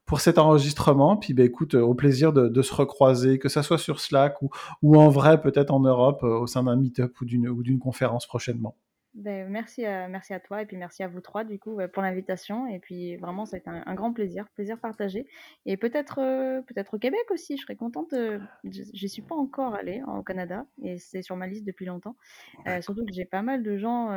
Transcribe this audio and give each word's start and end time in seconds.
pour 0.07 0.21
cet 0.21 0.39
enregistrement. 0.39 1.17
Puis, 1.17 1.33
bah, 1.33 1.43
écoute, 1.43 1.75
au 1.75 1.93
plaisir 1.93 2.33
de 2.33 2.47
de 2.47 2.61
se 2.63 2.73
recroiser, 2.73 3.37
que 3.39 3.49
ça 3.49 3.61
soit 3.63 3.77
sur 3.77 3.99
Slack 3.99 4.41
ou 4.41 4.49
ou 4.81 4.97
en 4.97 5.09
vrai, 5.09 5.39
peut-être 5.41 5.71
en 5.71 5.79
Europe, 5.81 6.23
heu, 6.23 6.27
au 6.29 6.47
sein 6.47 6.63
d'un 6.63 6.75
meet-up 6.77 7.13
ou 7.21 7.25
d'une 7.25 7.49
ou 7.49 7.61
d'une 7.63 7.79
conférence 7.79 8.25
prochainement. 8.25 8.75
Beh, 9.13 9.45
merci 9.49 9.83
à 9.83 10.07
merci 10.07 10.33
à 10.35 10.39
toi 10.39 10.61
et 10.61 10.67
puis 10.67 10.77
merci 10.77 11.01
à 11.01 11.07
vous 11.07 11.21
3 11.21 11.43
du 11.43 11.57
coup, 11.57 11.79
pour 11.91 12.03
l'invitation 12.03 12.67
et 12.67 12.77
puis 12.77 13.15
vraiment 13.17 13.45
ça 13.47 13.55
a 13.55 13.59
été 13.59 13.67
un 13.67 13.81
un 13.83 13.95
grand 13.95 14.13
plaisir, 14.13 14.45
plaisir 14.53 14.79
partagé 14.79 15.25
et 15.65 15.75
peut-être, 15.75 16.19
heu, 16.21 16.61
peut-être 16.67 16.93
au 16.93 16.99
Québec 16.99 17.21
aussi. 17.31 17.57
Je 17.57 17.63
serais 17.63 17.75
contente, 17.75 18.13
je 18.13 18.83
j'y 18.93 19.09
suis 19.09 19.23
pas 19.23 19.33
encore 19.33 19.73
allée 19.73 20.03
au 20.07 20.21
Canada 20.21 20.67
et 20.83 20.99
c'est 20.99 21.23
sur 21.23 21.35
ma 21.35 21.47
liste 21.47 21.65
depuis 21.65 21.85
longtemps, 21.87 22.15
surtout 22.81 23.05
que 23.05 23.11
j'ai 23.13 23.25
pas 23.25 23.41
mal 23.41 23.63
de 23.63 23.77
gens, 23.77 24.09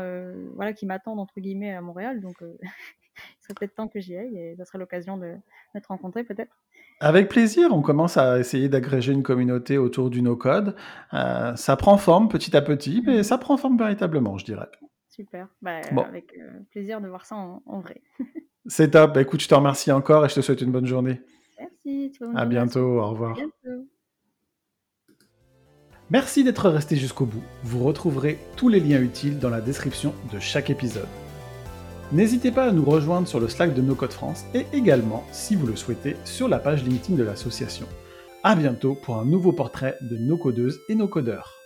voilà, 0.54 0.74
qui 0.74 0.84
«m'attendent» 0.84 1.20
entre 1.20 1.40
guillemets 1.40 1.72
à 1.72 1.80
Montréal 1.80 2.20
donc 2.20 2.36
il 3.16 3.42
serait 3.42 3.54
peut-être 3.54 3.74
temps 3.74 3.88
que 3.88 4.00
j'y 4.00 4.16
aille 4.16 4.36
et 4.36 4.56
ça 4.56 4.64
serait 4.64 4.78
l'occasion 4.78 5.16
de 5.16 5.34
de 5.74 5.80
te 5.80 5.86
rencontrer 5.88 6.24
peut-être. 6.24 6.56
Avec 7.00 7.28
plaisir, 7.28 7.72
on 7.72 7.80
commence 7.80 8.16
à 8.18 8.38
essayer 8.38 8.68
d'agréger 8.68 9.12
une 9.12 9.22
communauté 9.22 9.78
autour 9.78 10.10
du 10.10 10.20
no-code. 10.20 10.76
Heu, 11.14 11.52
ça 11.56 11.76
prend 11.76 11.96
forme 11.96 12.28
petit 12.28 12.54
à 12.56 12.60
petit, 12.62 13.02
mais 13.06 13.20
Mmh 13.20 13.22
ça 13.22 13.38
prend 13.38 13.56
forme 13.56 13.78
véritablement, 13.78 14.36
je 14.36 14.44
dirais. 14.44 14.68
Super, 15.08 15.48
bah, 15.62 15.80
Bon, 15.92 16.02
avec, 16.02 16.34
heu, 16.38 16.64
plaisir 16.70 17.00
de 17.00 17.08
voir 17.08 17.24
ça 17.26 17.36
en 17.36 17.62
en 17.66 17.80
vrai. 17.80 18.00
c'est 18.66 18.90
top. 18.90 19.14
Bah, 19.14 19.22
écoute, 19.22 19.40
je 19.40 19.48
te 19.48 19.54
remercie 19.54 19.90
encore 19.92 20.24
et 20.26 20.28
je 20.28 20.34
te 20.34 20.40
souhaite 20.40 20.60
une 20.60 20.72
bonne 20.72 20.86
journée. 20.86 21.20
Merci, 21.58 22.12
bonne 22.20 22.36
À 22.36 22.44
bientôt, 22.46 23.00
au 23.00 23.06
revoir. 23.10 23.34
bientôt. 23.34 23.86
Merci 26.10 26.42
d'être 26.42 26.68
resté 26.68 26.96
jusqu'au 26.96 27.24
bout. 27.24 27.42
Vous 27.62 27.84
retrouverez 27.84 28.38
tous 28.56 28.68
les 28.68 28.80
liens 28.80 29.00
utiles 29.00 29.38
dans 29.38 29.50
la 29.50 29.60
description 29.60 30.12
de 30.32 30.38
chaque 30.40 30.68
épisode. 30.68 31.06
N'hésitez 32.12 32.50
pas 32.50 32.64
à 32.64 32.72
nous 32.72 32.84
rejoindre 32.84 33.28
sur 33.28 33.38
le 33.38 33.48
Slack 33.48 33.72
de 33.72 33.82
No 33.82 33.94
Code 33.94 34.12
France 34.12 34.44
et 34.52 34.66
également, 34.72 35.22
si 35.30 35.54
vous 35.54 35.68
le 35.68 35.76
souhaitez, 35.76 36.16
sur 36.24 36.48
la 36.48 36.58
page 36.58 36.82
LinkedIn 36.82 37.16
de 37.16 37.22
l'association. 37.22 37.86
À 38.42 38.56
bientôt 38.56 38.96
pour 38.96 39.18
un 39.18 39.24
nouveau 39.24 39.52
portrait 39.52 39.96
de 40.00 40.16
nos 40.16 40.36
codeuses 40.36 40.80
et 40.88 40.96
nos 40.96 41.06
codeurs. 41.06 41.59